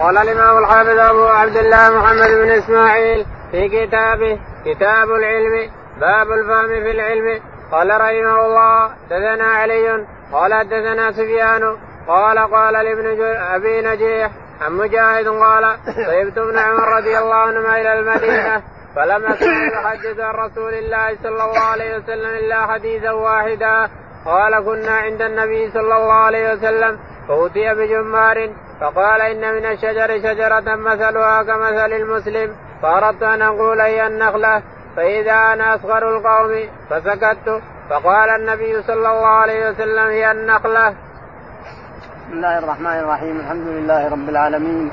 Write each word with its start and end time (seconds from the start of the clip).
قال 0.00 0.18
الإمام 0.18 0.58
الحافظ 0.58 0.98
أبو 0.98 1.24
عبد 1.26 1.56
الله 1.56 1.98
محمد 1.98 2.30
بن 2.30 2.50
إسماعيل 2.50 3.26
في 3.50 3.68
كتابه 3.68 4.38
كتاب 4.64 5.10
العلم 5.10 5.70
باب 6.00 6.32
الفهم 6.32 6.68
في 6.68 6.90
العلم. 6.90 7.40
قال 7.72 7.88
رحمه 7.90 8.46
الله 8.46 8.90
دثنا 9.10 9.46
علي 9.46 10.06
قال 10.32 10.68
دثنا 10.68 11.12
سفيان 11.12 11.76
قال 12.08 12.38
قال 12.38 12.74
لابن 12.74 13.22
أبي 13.36 13.80
نجيح 13.80 14.30
عن 14.60 14.72
مجاهد 14.72 15.28
قال 15.28 15.76
طيبت 16.06 16.38
ابن 16.38 16.58
عمر 16.58 16.88
رضي 16.96 17.18
الله 17.18 17.34
عنهما 17.34 17.80
إلى 17.80 17.98
المدينة 17.98 18.62
فلم 18.96 19.24
أكن 19.26 19.52
يحدث 19.72 20.20
عن 20.20 20.34
رسول 20.34 20.74
الله 20.74 21.16
صلى 21.22 21.44
الله 21.44 21.60
عليه 21.60 21.96
وسلم 21.96 22.30
إلا 22.30 22.66
حديثا 22.66 23.10
واحدا. 23.10 23.88
قال 24.24 24.64
كنا 24.64 24.92
عند 24.92 25.22
النبي 25.22 25.70
صلى 25.70 25.96
الله 25.96 26.12
عليه 26.12 26.52
وسلم 26.52 26.98
فأتي 27.28 27.74
بجمار 27.74 28.50
فقال 28.80 29.20
إن 29.20 29.54
من 29.54 29.66
الشجر 29.66 30.18
شجرة 30.18 30.76
مثلها 30.76 31.42
كمثل 31.42 31.92
المسلم 31.92 32.56
فأردت 32.82 33.22
أن 33.22 33.42
أقول 33.42 33.80
هي 33.80 34.06
النخلة 34.06 34.62
فإذا 34.96 35.32
أنا 35.32 35.74
أصغر 35.74 36.16
القوم 36.16 36.68
فسكت 36.90 37.62
فقال 37.90 38.30
النبي 38.30 38.82
صلى 38.82 38.94
الله 38.94 39.26
عليه 39.26 39.70
وسلم 39.70 40.08
هي 40.08 40.30
النخلة. 40.30 40.88
بسم 40.88 42.32
الله 42.32 42.58
الرحمن 42.58 42.98
الرحيم 42.98 43.40
الحمد 43.40 43.66
لله 43.66 44.08
رب 44.08 44.28
العالمين 44.28 44.90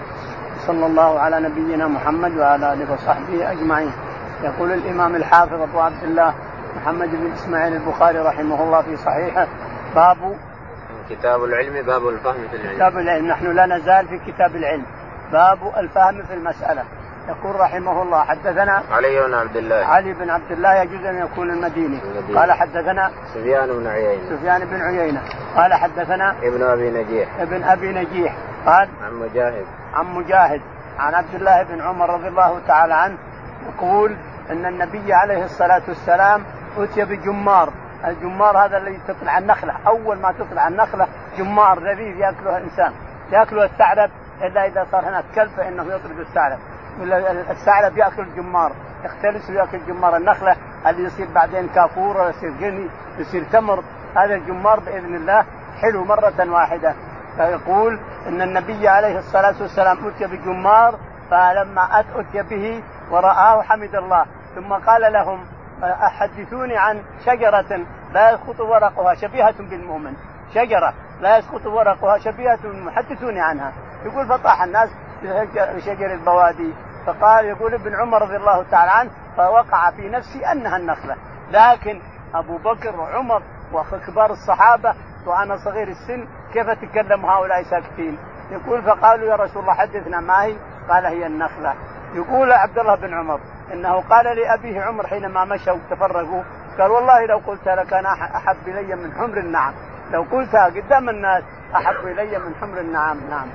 صلى 0.67 0.85
الله 0.85 1.19
على 1.19 1.39
نبينا 1.39 1.87
محمد 1.87 2.37
وعلى 2.37 2.73
آله 2.73 2.93
وصحبه 2.93 3.51
أجمعين. 3.51 3.91
يقول 4.43 4.71
الإمام 4.71 5.15
الحافظ 5.15 5.61
أبو 5.61 5.79
عبد 5.79 6.03
الله 6.03 6.33
محمد 6.75 7.09
بن 7.11 7.31
إسماعيل 7.31 7.73
البخاري 7.73 8.19
رحمه 8.19 8.63
الله 8.63 8.81
في 8.81 8.95
صحيحه 8.95 9.47
باب 9.95 10.17
كتاب 11.15 11.43
العلم 11.43 11.85
باب 11.85 12.07
الفهم 12.07 12.47
في 12.51 12.55
العلم. 12.55 12.75
كتاب 12.75 12.97
العلم. 12.97 13.27
نحن 13.27 13.51
لا 13.51 13.65
نزال 13.65 14.07
في 14.07 14.31
كتاب 14.31 14.55
العلم. 14.55 14.85
باب 15.31 15.59
الفهم 15.77 16.23
في 16.23 16.33
المسألة. 16.33 16.83
يقول 17.27 17.55
رحمه 17.55 18.01
الله 18.01 18.23
حدثنا 18.23 18.83
علي 18.91 19.27
بن 19.27 19.33
عبد 19.33 19.57
الله. 19.57 19.75
علي 19.75 20.13
بن 20.13 20.29
عبد 20.29 20.51
الله 20.51 20.75
يجوز 20.75 21.05
أن 21.05 21.17
يكون 21.17 21.49
المديني. 21.49 21.99
المدينة. 22.03 22.39
قال 22.39 22.51
حدثنا 22.51 23.11
سفيان 23.33 23.67
بن 23.67 23.87
عيينة. 23.87 24.21
سفيان 24.29 24.65
بن 24.65 24.81
عيينة. 24.81 25.21
قال 25.55 25.73
حدثنا 25.73 26.35
ابن 26.43 26.63
أبي 26.63 26.91
نجيح. 26.91 27.39
ابن 27.39 27.63
أبي 27.63 27.93
نجيح. 27.93 28.35
قال 28.65 28.89
عن 29.03 29.13
مجاهد. 29.13 29.65
عن 29.93 30.05
مجاهد. 30.05 30.61
عن 30.99 31.13
عبد 31.13 31.35
الله 31.35 31.63
بن 31.63 31.81
عمر 31.81 32.09
رضي 32.09 32.27
الله 32.27 32.59
تعالى 32.67 32.93
عنه. 32.93 33.17
يقول 33.75 34.15
إن 34.51 34.65
النبي 34.65 35.13
عليه 35.13 35.43
الصلاة 35.43 35.81
والسلام 35.87 36.43
أتي 36.77 37.05
بجمار. 37.05 37.69
الجمار 38.05 38.65
هذا 38.65 38.77
الذي 38.77 38.99
تطلع 39.07 39.37
النخلة. 39.37 39.73
أول 39.87 40.17
ما 40.17 40.31
تطلع 40.31 40.67
النخلة 40.67 41.07
جمار 41.37 41.79
لذيذ 41.79 42.17
ياكله 42.17 42.57
الإنسان. 42.57 42.93
ياكله 43.31 43.63
الثعلب 43.63 44.11
إلا 44.41 44.65
إذا 44.65 44.87
صار 44.91 45.09
هناك 45.09 45.23
كلب 45.35 45.49
فإنه 45.57 45.83
يطرد 45.83 46.19
الثعلب. 46.19 46.59
الثعلب 47.49 47.97
يأكل 47.97 48.21
الجمار 48.21 48.71
يختلس 49.03 49.49
ويأكل 49.49 49.85
جمار 49.87 50.17
النخلة. 50.17 50.55
اللي 50.87 51.03
يصير 51.03 51.27
بعدين 51.35 51.67
كافور 51.67 52.17
ولا 52.17 52.29
يصير 52.29 52.51
غني؟ 52.61 52.89
يصير 53.17 53.43
تمر. 53.51 53.83
هذا 54.15 54.35
الجمار 54.35 54.79
بإذن 54.79 55.15
الله 55.15 55.45
حلو 55.81 56.03
مرة 56.03 56.51
واحدة. 56.51 56.93
فيقول 57.37 57.99
إن 58.27 58.41
النبي 58.41 58.87
عليه 58.87 59.19
الصلاة 59.19 59.55
والسلام 59.61 59.97
أتي 60.07 60.27
بجمار 60.27 60.95
فلما 61.31 61.99
أتي 61.99 62.41
به 62.41 62.83
ورآه 63.11 63.61
حمد 63.61 63.95
الله. 63.95 64.25
ثم 64.55 64.73
قال 64.73 65.13
لهم 65.13 65.45
حدثوني 66.19 66.77
عن 66.77 67.03
شجرة 67.25 67.85
لا 68.13 68.31
يسقط 68.31 68.59
ورقها 68.59 69.15
شبيهة 69.15 69.57
بالمؤمن. 69.59 70.13
شجرة 70.53 70.93
لا 71.21 71.37
يسقط 71.37 71.65
ورقها 71.65 72.17
شبيهة 72.17 72.91
حدثوني 72.91 73.41
عنها. 73.41 73.73
يقول 74.05 74.27
فطاح 74.27 74.63
الناس 74.63 74.89
بشجر 75.75 76.13
البوادي. 76.13 76.73
فقال 77.05 77.45
يقول 77.45 77.73
ابن 77.73 77.95
عمر 77.95 78.21
رضي 78.21 78.35
الله 78.35 78.63
تعالى 78.63 78.91
عنه 78.91 79.11
فوقع 79.37 79.91
في 79.91 80.09
نفسي 80.09 80.45
أنها 80.51 80.77
النخلة. 80.77 81.15
لكن 81.51 82.01
أبو 82.35 82.57
بكر 82.57 82.99
وعمر 82.99 83.41
وكبار 83.73 84.31
الصحابة 84.31 84.95
وأنا 85.25 85.57
صغير 85.65 85.87
السن 85.87 86.27
كيف 86.53 86.69
تكلم 86.69 87.25
هؤلاء 87.25 87.63
ساكتين؟ 87.63 88.17
يقول 88.51 88.81
فقالوا 88.81 89.27
يا 89.27 89.35
رسول 89.35 89.61
الله 89.61 89.73
حدثنا 89.73 90.19
ما 90.19 90.43
هي؟ 90.43 90.55
قال 90.89 91.05
هي 91.05 91.27
النخلة. 91.27 91.73
يقول 92.13 92.51
عبد 92.51 92.79
الله 92.79 92.95
بن 92.95 93.13
عمر 93.13 93.39
إنه 93.73 94.01
قال 94.01 94.37
لأبيه 94.37 94.81
عمر 94.81 95.07
حينما 95.07 95.45
مشوا 95.45 95.77
تفرقوا 95.89 96.43
قال 96.79 96.91
والله 96.91 97.25
لو 97.25 97.37
قلت 97.37 97.67
لك 97.67 97.93
أنا 97.93 98.09
أحب 98.35 98.67
إلي 98.67 98.95
من 98.95 99.13
حمر 99.13 99.37
النعم 99.37 99.73
لو 100.11 100.21
قلتها 100.31 100.65
قدام 100.65 101.09
الناس 101.09 101.43
أحب 101.75 102.07
إلي 102.07 102.39
من 102.39 102.55
حمر 102.61 102.79
النعم 102.79 103.17
نعم. 103.29 103.47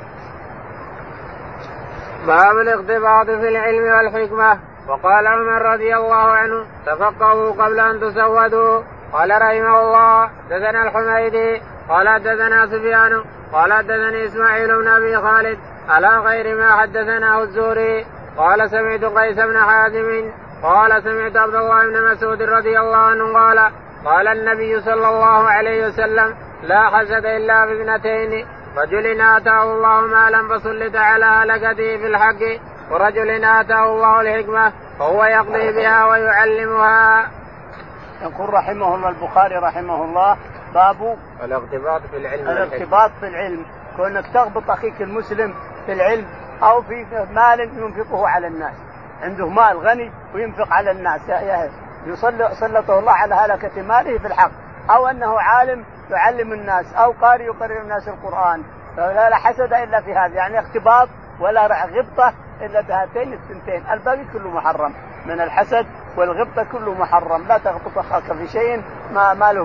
باب 2.26 2.59
الاقتباط 2.59 3.26
في 3.26 3.49
العلم 3.49 3.84
والحكمة. 3.84 4.59
وقال 4.88 5.26
عمر 5.26 5.62
رضي 5.62 5.97
الله 5.97 6.31
عنه 6.31 6.65
تفقهوا 6.87 7.53
قبل 7.53 7.81
أن 7.81 8.00
تسودوا. 8.00 8.82
قال 9.12 9.31
رحمه 9.31 9.81
الله 9.81 10.31
دثنا 10.50 10.82
الحميدي. 10.82 11.62
قال 11.88 12.22
دثنا 12.22 12.66
سفيان. 12.66 13.25
قال 13.53 13.82
دثني 13.87 14.26
إسماعيل 14.26 14.78
بن 14.78 14.88
أبي 14.88 15.16
خالد. 15.16 15.59
على 15.88 16.09
غير 16.09 16.56
ما 16.56 16.76
حدثناه 16.76 17.43
الزهري. 17.43 18.06
قال 18.37 18.71
سمعت 18.71 19.05
قيس 19.05 19.37
بن 19.37 19.59
حازم 19.59 20.31
قال 20.63 21.03
سمعت 21.03 21.37
عبد 21.37 21.55
الله 21.55 21.87
بن 21.87 22.11
مسعود 22.11 22.43
رضي 22.43 22.81
الله 22.81 22.97
عنه 22.97 23.33
قال 23.33 23.73
قال 24.05 24.29
النبي 24.29 24.81
صلى 24.81 25.09
الله 25.09 25.49
عليه 25.49 25.87
وسلم 25.87 26.35
لا 26.63 26.91
حسد 26.91 27.25
إلا 27.27 27.67
في 27.67 27.83
اثنتين 27.83 28.47
رجل 28.77 29.21
آتاه 29.21 29.63
الله 29.63 30.01
مالا 30.01 30.59
فسلط 30.59 30.97
على 30.97 31.25
هلكته 31.25 31.97
في 31.97 32.07
الحق 32.07 32.43
ورجل 32.91 33.45
آتاه 33.45 33.85
الله 33.95 34.21
الحكمة 34.21 34.73
فهو 34.99 35.25
يقضي 35.25 35.73
بها 35.73 36.07
ويعلمها. 36.07 37.31
يقول 38.23 38.55
رحمه 38.55 38.95
الله 38.95 39.09
البخاري 39.09 39.55
رحمه 39.57 40.05
الله 40.05 40.37
باب 40.75 41.17
الاغتباط 41.45 42.03
في 42.11 42.17
العلم 42.17 42.49
الاغتباط 42.49 43.11
في 43.21 43.27
العلم 43.29 43.67
كونك 43.97 44.25
تغبط 44.35 44.71
أخيك 44.71 45.03
المسلم 45.03 45.55
في 45.87 45.93
العلم 45.93 46.27
أو 46.62 46.83
في 46.83 47.06
مال 47.31 47.61
ينفقه 47.61 48.28
على 48.28 48.47
الناس. 48.47 48.75
عنده 49.22 49.49
مال 49.49 49.78
غني 49.78 50.12
وينفق 50.34 50.72
على 50.72 50.91
الناس. 50.91 51.21
يسلطه 52.06 52.99
الله 52.99 53.12
على 53.12 53.34
هلكة 53.34 53.83
ماله 53.83 54.19
في 54.19 54.27
الحق. 54.27 54.50
أو 54.91 55.06
أنه 55.06 55.41
عالم 55.41 55.84
يعلم 56.11 56.53
الناس 56.53 56.94
أو 56.94 57.12
قارئ 57.12 57.44
يقرر 57.44 57.81
الناس 57.81 58.09
القرآن. 58.09 58.62
فلا 58.97 59.31
لا 59.31 59.37
حسد 59.37 59.72
إلا 59.72 60.00
في 60.00 60.15
هذا. 60.15 60.34
يعني 60.34 60.61
اختباط 60.61 61.09
ولا 61.41 61.67
غبطة 61.67 62.33
إلا 62.61 62.81
بهاتين 62.81 63.33
الثنتين. 63.33 63.84
الباقي 63.93 64.25
كله 64.33 64.50
محرم. 64.50 64.94
من 65.27 65.41
الحسد 65.41 65.87
والغبطة 66.17 66.67
كله 66.73 66.94
محرم. 66.94 67.49
لا 67.49 67.59
تغبط 67.59 67.99
أخاك 67.99 68.33
في 68.33 68.47
شيء 68.47 68.83
ما, 69.12 69.34
ما 69.34 69.53
له 69.53 69.65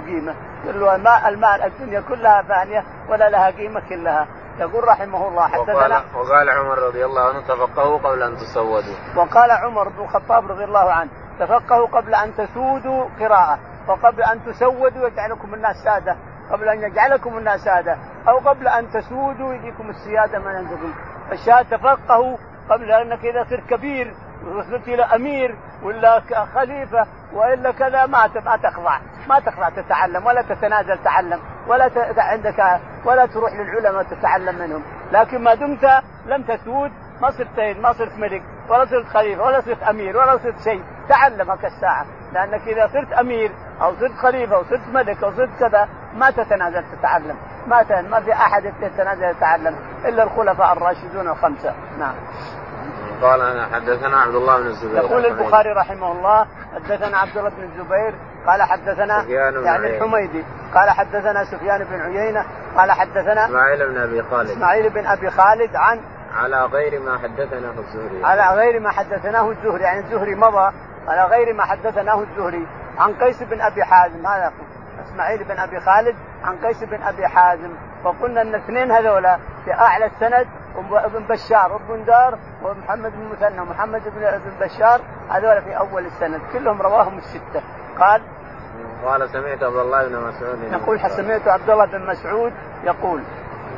كله 0.64 0.96
المال, 1.28 1.64
الدنيا 1.64 2.02
كلها 2.02 2.42
فانية 2.42 2.84
ولا 3.10 3.30
لها 3.30 3.50
قيمة 3.50 3.82
كلها. 3.90 4.28
يقول 4.60 4.88
رحمه 4.88 5.28
الله 5.28 5.48
حتى 5.48 5.60
وقال, 5.60 6.04
وقال 6.16 6.50
عمر 6.50 6.80
رضي 6.80 7.06
الله 7.06 7.22
عنه 7.22 7.42
تفقهوا 7.42 7.98
قبل 7.98 8.24
أن 8.24 8.38
تسودوا. 8.38 8.96
وقال 9.16 9.52
عمر 9.52 9.90
بن 9.90 10.04
الخطاب 10.04 10.52
رضي 10.52 10.64
الله 10.64 10.92
عنه 10.92 11.10
تفقهوا 11.40 11.88
قبل 11.88 12.16
أن 12.16 12.36
تسودوا 12.36 13.06
قراءة 13.20 13.60
وقبل 13.88 14.24
أن 14.24 14.46
تسودوا 14.46 15.08
يجعلكم 15.08 15.54
الناس 15.54 15.76
سادة 15.84 16.16
قبل 16.52 16.70
أن 16.70 16.82
يجعلكم 16.82 17.38
الناس 17.38 17.62
سادة 17.62 17.98
أو 18.28 18.38
قبل 18.38 18.68
أن 18.68 18.92
تسودوا 18.92 19.54
يجيكم 19.54 19.90
السيادة 19.90 20.40
من 20.40 20.48
عندكم 20.56 20.94
الشاهد 21.32 21.66
تفقهوا 21.66 22.38
قبل 22.70 22.92
أنك 22.92 23.26
إذا 23.26 23.44
صرت 23.50 23.70
كبير 23.70 24.14
وصرت 24.46 24.88
إلى 24.88 25.04
أمير 25.04 25.56
ولا 25.84 26.22
خليفة 26.56 27.08
وإلا 27.34 27.72
كذا 27.72 28.06
ما 28.06 28.28
ما 28.46 28.58
تخضع. 28.58 29.00
ما 29.30 29.40
تخضع 29.40 29.70
تتعلم 29.70 30.26
ولا 30.26 30.42
تتنازل 30.42 31.04
تعلم 31.04 31.40
ولا 31.68 31.90
عندك 32.18 32.80
ولا 33.06 33.26
تروح 33.26 33.54
للعلماء 33.54 34.04
تتعلم 34.04 34.56
منهم. 34.56 34.84
لكن 35.12 35.44
ما 35.44 35.54
دمت 35.54 36.02
لم 36.26 36.44
تسود 36.44 36.92
ما 37.22 37.32
صرت 37.32 37.60
ما 37.60 37.94
صرت 37.94 38.18
ملك 38.18 38.44
ولا 38.70 38.86
صرت 38.86 39.06
خليفة 39.06 39.44
ولا 39.44 39.62
صرت 39.62 39.84
أمير 39.84 40.18
ولا 40.18 40.38
صرت 40.38 40.60
شيء. 40.60 40.84
تعلمك 41.10 41.66
الساعة. 41.66 42.06
لأنك 42.34 42.68
إذا 42.68 42.88
صرت 42.88 43.14
أمير 43.14 43.52
أو 43.82 43.96
صرت 43.96 44.16
خليفة 44.18 44.56
أو 44.56 44.64
صرت 44.64 44.88
ملك 44.94 45.24
أو 45.24 45.32
صرت 45.32 45.50
كذا 45.60 45.90
ما 46.14 46.32
تتنازل 46.32 46.84
تتعلم. 46.98 47.38
ما 47.68 48.02
ما 48.02 48.20
في 48.20 48.34
أحد 48.34 48.66
يتنازل 48.82 49.24
يتعلم 49.24 49.76
إلا 50.06 50.24
الخلفاء 50.24 50.74
الراشدون 50.74 51.28
الخمسة. 51.28 51.74
نعم. 52.00 52.16
قال 53.22 53.42
أنا 53.42 53.66
حدثنا 53.76 54.18
عبد 54.18 54.36
الله 54.36 54.60
بن 54.60 54.68
الزبير 54.68 54.98
يقول 54.98 55.26
البخاري 55.26 55.72
رحمه 55.72 56.12
الله 56.12 56.48
حدثنا 56.76 57.18
عبد 57.18 57.38
الله 57.38 57.50
بن 57.50 57.64
الزبير 57.64 58.16
قال 58.48 58.62
حدثنا 58.62 59.24
يعني 59.24 59.98
الحميدي 59.98 60.46
قال 60.74 60.90
حدثنا 60.90 61.44
سفيان 61.44 61.84
بن 61.84 62.02
عيينة 62.02 62.46
قال 62.78 62.92
حدثنا 62.92 63.46
إسماعيل 63.46 63.90
بن 63.90 63.98
أبي 63.98 64.24
خالد. 64.24 64.50
إسماعيل 64.50 64.90
بن 64.90 65.06
أبي 65.06 65.30
خالد 65.30 65.76
عن 65.76 66.00
على 66.36 66.66
غير 66.66 67.00
ما 67.00 67.18
حدثناه 67.18 67.74
الزهري. 67.80 68.26
على 68.26 68.58
غير 68.58 68.80
ما 68.80 68.92
حدثناه 68.92 69.50
الزهري 69.50 69.84
يعني 69.84 70.00
الزهري 70.00 70.36
مضى 70.36 70.72
على 71.08 71.24
غير 71.24 71.54
ما 71.54 71.64
حدثناه 71.64 72.22
الزهري. 72.22 72.68
عن 72.98 73.14
قيس 73.14 73.44
بن 73.44 73.62
أبي 73.62 73.84
حازم 73.84 74.28
هذا 74.28 74.52
إسماعيل 75.10 75.44
بن 75.44 75.60
أبي 75.60 75.80
خالد 75.80 76.16
عن 76.44 76.58
قيس 76.58 76.84
بن 76.84 77.04
أبي 77.04 77.28
حازم. 77.28 77.72
وقلنا 78.04 78.42
إن 78.42 78.56
الاثنين 78.56 78.92
هذولا 78.92 79.38
في 79.66 79.74
أعلى 79.74 80.06
السند 80.06 80.48
ابن 80.92 81.24
بشار 81.24 81.72
وابن 81.74 82.06
دار 82.06 82.38
ومحمد 82.64 83.12
بن 83.12 83.30
مثنى 83.32 83.62
ومحمد 83.62 84.02
بن 84.06 84.42
بشار 84.66 85.02
هذول 85.30 85.62
في 85.62 85.78
أول 85.78 86.06
السند. 86.06 86.42
كلهم 86.54 86.82
رواهم 86.82 87.18
الستة. 87.18 87.62
قال 88.00 88.22
قال 89.06 89.30
سمعت 89.30 89.64
عبد 89.64 89.76
الله 89.76 90.08
بن 90.08 90.16
مسعود. 90.16 90.64
يقول 90.72 91.00
سمعت 91.00 91.48
عبد 91.48 91.70
الله 91.70 91.86
بن 91.86 92.06
مسعود. 92.06 92.54
يقول 92.84 93.22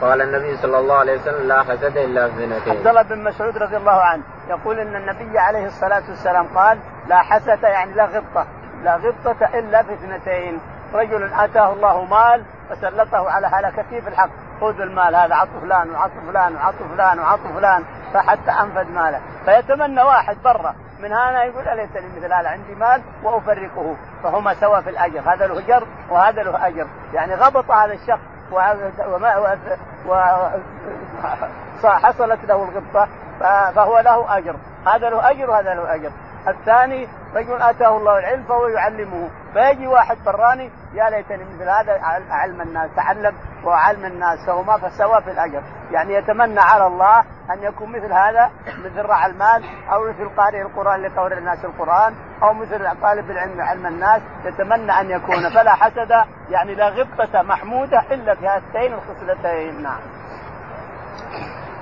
قال 0.01 0.21
النبي 0.21 0.57
صلى 0.57 0.79
الله 0.79 0.95
عليه 0.95 1.19
وسلم 1.19 1.47
لا 1.47 1.63
حسد 1.63 1.97
إلا 1.97 2.27
في 2.27 2.43
اثنتين. 2.43 2.77
عبد 2.77 2.87
الله 2.87 3.01
بن 3.01 3.23
مسعود 3.23 3.57
رضي 3.57 3.77
الله 3.77 4.01
عنه 4.01 4.23
يقول 4.49 4.79
إن 4.79 4.95
النبي 4.95 5.39
عليه 5.39 5.65
الصلاة 5.65 6.03
والسلام 6.09 6.47
قال 6.55 6.79
لا 7.07 7.17
حسد 7.17 7.63
يعني 7.63 7.93
لا 7.93 8.05
غبطة 8.05 8.45
لا 8.83 8.95
غبطة 8.95 9.59
إلا 9.59 9.83
في 9.83 9.93
اثنتين. 9.93 10.59
رجل 10.93 11.33
أتاه 11.33 11.73
الله 11.73 12.05
مال 12.05 12.43
فسلطه 12.75 13.31
على 13.31 13.47
هلكته 13.47 13.99
في 13.99 14.07
الحق 14.07 14.29
خذ 14.61 14.81
المال 14.81 15.15
هذا 15.15 15.35
عطوا 15.35 15.59
فلان 15.61 15.91
وعطوا 15.91 16.21
فلان 16.27 16.55
وعطوا 16.55 16.87
فلان 16.95 17.19
وعطوا 17.19 17.51
فلان 17.55 17.83
فحتى 18.13 18.51
أنفذ 18.51 18.91
ماله. 18.91 19.21
فيتمنى 19.45 20.01
واحد 20.01 20.37
برا 20.43 20.75
من 20.99 21.11
هنا 21.11 21.43
يقول 21.43 21.67
أليس 21.67 21.95
لي 21.95 22.07
مثل 22.17 22.33
هذا؟ 22.33 22.49
عندي 22.49 22.75
مال 22.75 23.01
وأفرقه. 23.23 23.95
فهما 24.23 24.53
سوا 24.53 24.81
في 24.81 24.89
الأجر. 24.89 25.19
هذا 25.19 25.47
له 25.47 25.59
اجر 25.59 25.87
وهذا 26.09 26.43
له 26.43 26.67
أجر. 26.67 26.87
يعني 27.13 27.35
غبط 27.35 27.71
هذا 27.71 27.93
الشخص 27.93 28.21
وما 28.51 29.57
حصلت 31.83 32.45
له 32.45 32.63
الغبطة 32.63 33.07
فهو 33.75 33.99
له 33.99 34.37
أجر. 34.37 34.55
هذا 34.87 35.09
له 35.09 35.31
أجر 35.31 35.49
وهذا 35.49 35.73
له 35.73 35.95
أجر. 35.95 36.11
الثاني 36.47 37.07
رجل 37.35 37.61
آتاه 37.61 37.97
الله 37.97 38.19
العلم 38.19 38.43
فهو 38.43 38.67
يعلمه. 38.67 39.29
فيجي 39.53 39.87
واحد 39.87 40.17
براني 40.25 40.71
يا 40.93 41.09
ليتني 41.09 41.43
مثل 41.43 41.69
هذا 41.69 41.99
علم 42.29 42.61
الناس 42.61 42.91
تعلم 42.95 43.35
وعلم 43.63 44.05
الناس 44.05 44.39
فهما 44.47 44.77
فسوا 44.77 45.19
في 45.19 45.31
الأجر. 45.31 45.63
يعني 45.91 46.13
يتمنى 46.13 46.59
على 46.59 46.87
الله 46.87 47.19
أن 47.51 47.63
يكون 47.63 47.91
مثل 47.91 48.13
هذا 48.13 48.51
مثل 48.85 49.05
رعى 49.05 49.31
المال 49.31 49.63
أو 49.91 50.09
مثل 50.09 50.29
قارئ 50.37 50.61
القرآن 50.61 51.01
لقول 51.01 51.33
الناس 51.33 51.65
القرآن 51.65 52.15
أو 52.43 52.53
مثل 52.53 53.01
طالب 53.01 53.31
العلم 53.31 53.61
علم 53.61 53.85
الناس. 53.85 54.21
يتمنى 54.45 54.91
أن 54.91 55.09
يكون. 55.09 55.49
فلا 55.49 55.73
حسد 55.73 56.11
يعني 56.49 56.75
لا 56.75 56.89
غبطة 56.89 57.41
محمودة 57.41 58.03
إلا 58.11 58.35
في 58.35 58.47
هاتين 58.47 58.93
الخصلتين. 58.93 59.83
نعم. 59.83 60.01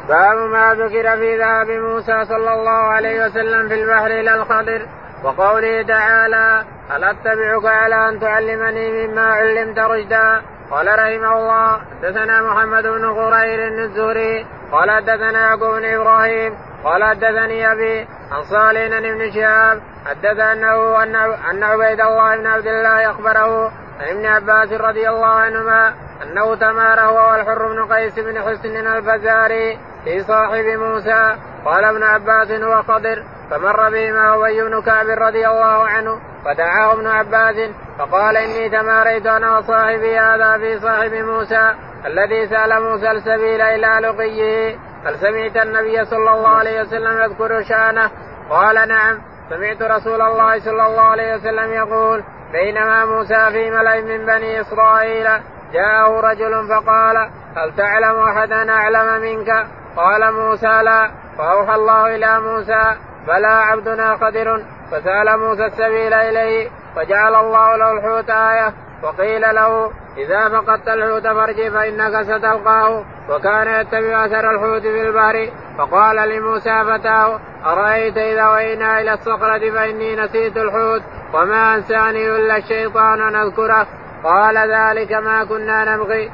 باب 0.08 0.38
ما 0.38 0.74
ذكر 0.74 1.18
في 1.18 1.38
ذهاب 1.38 1.68
موسى 1.68 2.26
صلى 2.26 2.54
الله 2.54 2.72
عليه 2.72 3.26
وسلم 3.26 3.68
في 3.68 3.74
البحر 3.74 4.08
إلى 4.08 4.34
الخضر 4.34 4.88
وقوله 5.24 5.82
تعالى 5.82 6.64
هل 6.90 7.04
أتبعك 7.04 7.66
على 7.66 8.10
أن 8.10 8.20
تعلمني 8.20 9.08
مما 9.08 9.26
علمت 9.26 9.80
رشدا؟ 9.80 10.42
قال 10.72 10.88
رحمه 10.88 11.38
الله 11.38 11.82
حدثنا 11.92 12.42
محمد 12.42 12.84
بن 12.84 13.14
خرير 13.14 13.68
الزهري. 13.68 14.46
قال 14.72 14.92
حدثنا 14.92 15.40
يعقوب 15.40 15.76
بن 15.76 15.86
إبراهيم. 15.86 16.58
قال 16.84 17.04
حدثني 17.04 17.72
أبي 17.72 18.08
عن 18.32 18.44
صالح 18.44 19.00
بن 19.00 19.32
شهاب. 19.32 19.82
حدث 20.06 20.40
انه 20.40 21.04
أن 21.52 21.64
عبيد 21.64 22.02
الله 22.02 22.38
بن 22.38 22.48
عبد 22.48 22.68
الله 22.68 23.12
أخبره 23.12 23.72
عن 24.00 24.08
ابن 24.10 24.26
عباس 24.26 24.72
رضي 24.82 25.10
الله 25.10 25.28
عنهما 25.28 25.94
أنه 26.24 26.56
تمار 26.56 27.00
هو 27.00 27.32
والحر 27.32 27.68
بن 27.68 27.94
قيس 27.94 28.20
بن 28.20 28.42
حسن 28.42 28.88
الفزاري. 28.88 29.80
في 30.04 30.24
صاحب 30.24 30.66
موسى 30.66 31.36
قال 31.66 31.86
ابن 31.86 32.04
عباس 32.04 32.52
هو 32.52 32.84
خضر 32.84 33.24
فمر 33.52 33.90
بهما 33.90 34.36
ابي 34.36 34.64
بن 34.64 34.82
كعب 34.82 35.08
رضي 35.08 35.48
الله 35.48 35.88
عنه 35.88 36.20
فدعاه 36.46 36.94
ابن 36.94 37.08
عباس 37.08 37.56
فقال 38.00 38.38
إني 38.38 38.70
تماريت 38.70 39.26
أنا 39.26 39.58
وصاحبي 39.58 40.20
هذا 40.20 40.58
في 40.58 40.80
صاحب 40.80 41.14
موسى 41.14 41.74
الذي 42.06 42.48
سأل 42.48 42.84
موسى 42.84 43.12
السبيل 43.12 43.62
إلى 43.62 44.08
لقيه 44.08 44.78
هل 45.06 45.18
سمعت 45.18 45.58
النبي 45.58 46.06
صلى 46.06 46.32
الله 46.32 46.50
عليه 46.50 46.82
وسلم 46.82 47.22
يذكر 47.22 47.64
شأنه؟ 47.64 48.12
قال 48.50 48.88
نعم 48.88 49.22
سمعت 49.50 49.82
رسول 49.82 50.22
الله 50.22 50.60
صلى 50.60 50.86
الله 50.86 51.02
عليه 51.02 51.36
وسلم 51.36 51.74
يقول 51.74 52.24
بينما 52.52 53.06
موسى 53.06 53.52
في 53.52 53.72
ملأ 53.72 54.02
من 54.02 54.26
بني 54.26 54.62
إسرائيل 54.62 55.28
جاءه 55.74 56.20
رجل 56.20 56.68
فقال 56.70 57.18
هل 57.58 57.76
تعلم 57.78 58.20
احدا 58.20 58.72
أعلم 58.72 59.22
منك؟ 59.22 59.68
قال 59.98 60.34
موسى 60.34 60.82
لا. 60.84 61.12
فأوحى 61.38 61.76
الله 61.76 62.16
إلى 62.16 62.40
موسى 62.40 62.84
بلى 63.28 63.48
عبدنا 63.48 64.14
قدر. 64.14 64.64
فسأل 64.92 65.40
موسى 65.40 65.66
السبيل 65.66 66.14
إليه 66.14 66.70
فجعل 66.96 67.36
الله 67.36 67.76
له 67.76 67.92
الحوت 67.92 68.30
آية. 68.30 68.74
وقيل 69.04 69.42
له 69.42 69.92
إذا 70.18 70.50
فقدت 70.50 70.88
الحوت 70.88 71.24
فارجع 71.24 71.70
فإنك 71.70 72.22
ستلقاه. 72.22 73.04
وكان 73.30 73.68
يتبع 73.68 74.26
أثر 74.26 74.52
الحوت 74.52 74.82
في 74.82 75.02
البحر. 75.02 75.50
فقال 75.78 76.30
لموسى 76.30 76.84
فتاه 76.84 77.40
أرأيت 77.66 78.18
إذا 78.18 78.50
وينا 78.50 79.02
إلى 79.02 79.14
الصخرة 79.14 79.72
فإني 79.72 80.16
نسيت 80.16 80.58
الحوت 80.58 81.02
وما 81.34 81.76
أنساني 81.76 82.36
إلا 82.36 82.58
الشيطان 82.58 83.22
أن 83.22 83.36
أذكره. 83.36 83.88
قال 84.24 84.58
ذلك 84.58 85.12
ما 85.12 85.44
كنا 85.44 85.96
نبغي. 85.96 86.32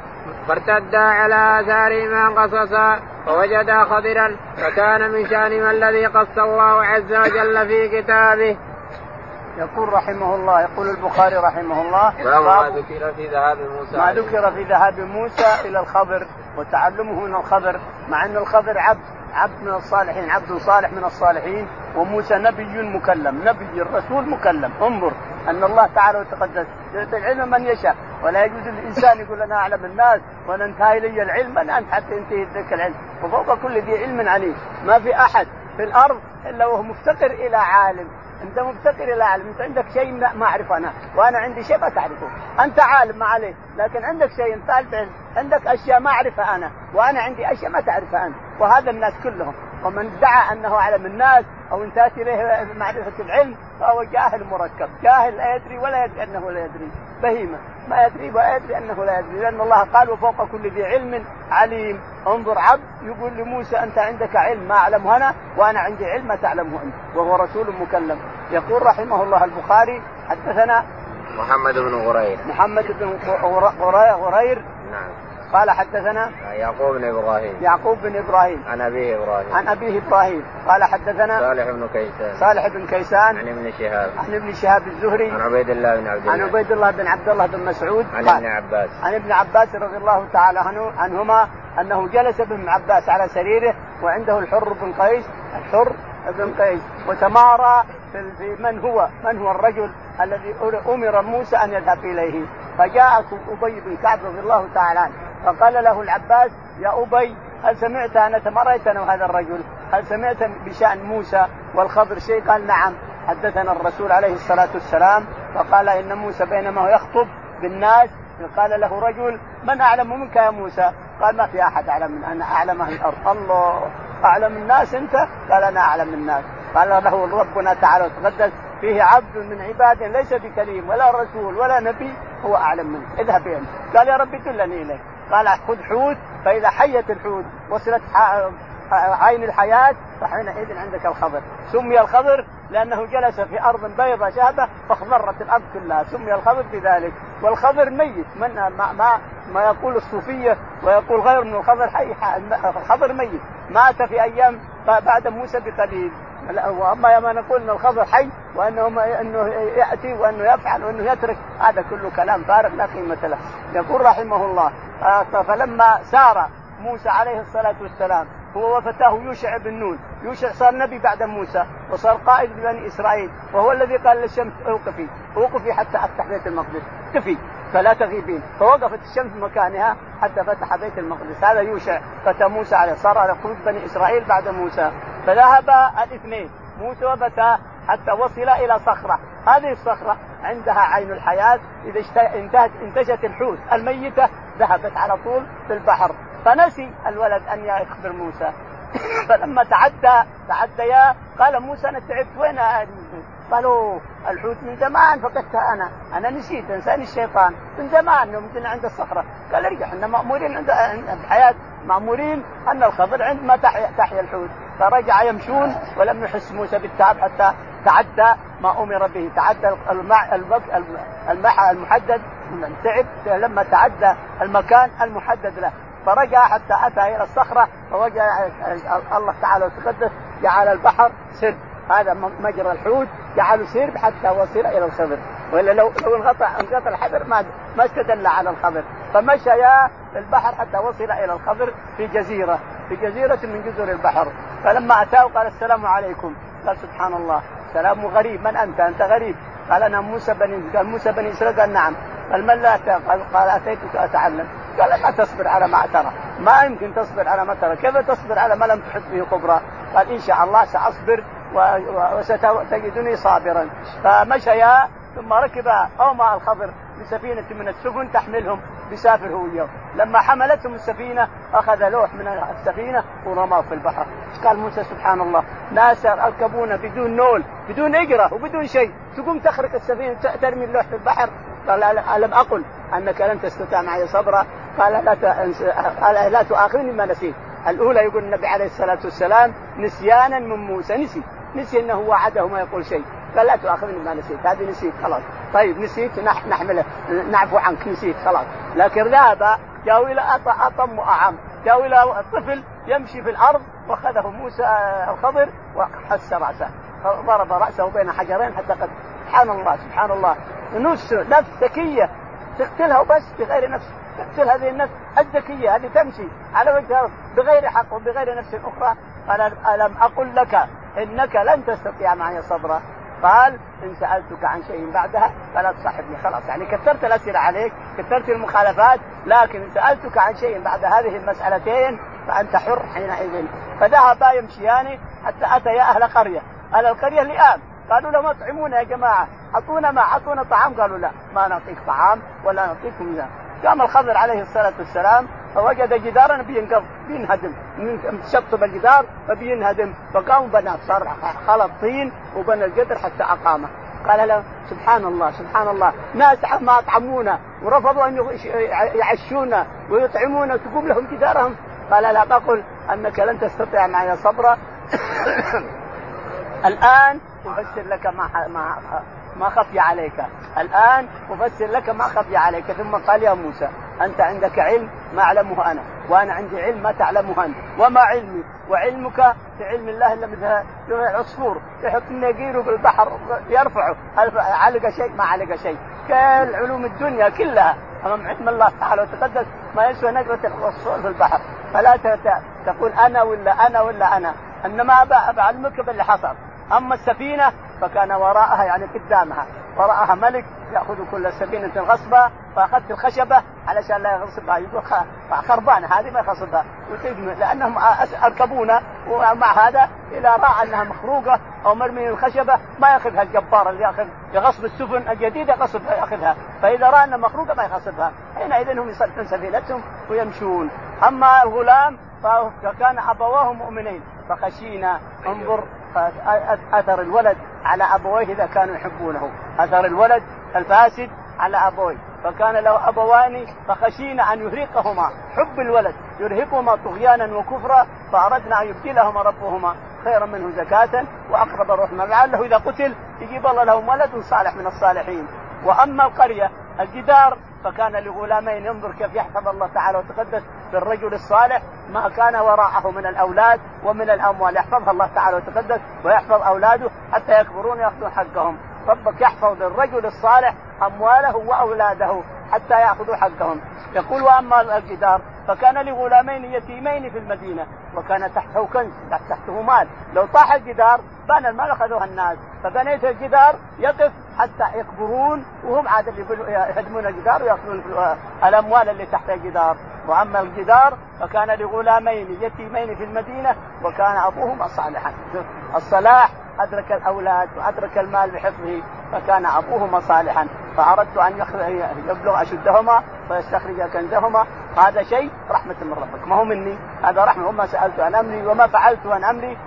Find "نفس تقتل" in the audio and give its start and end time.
313.69-314.49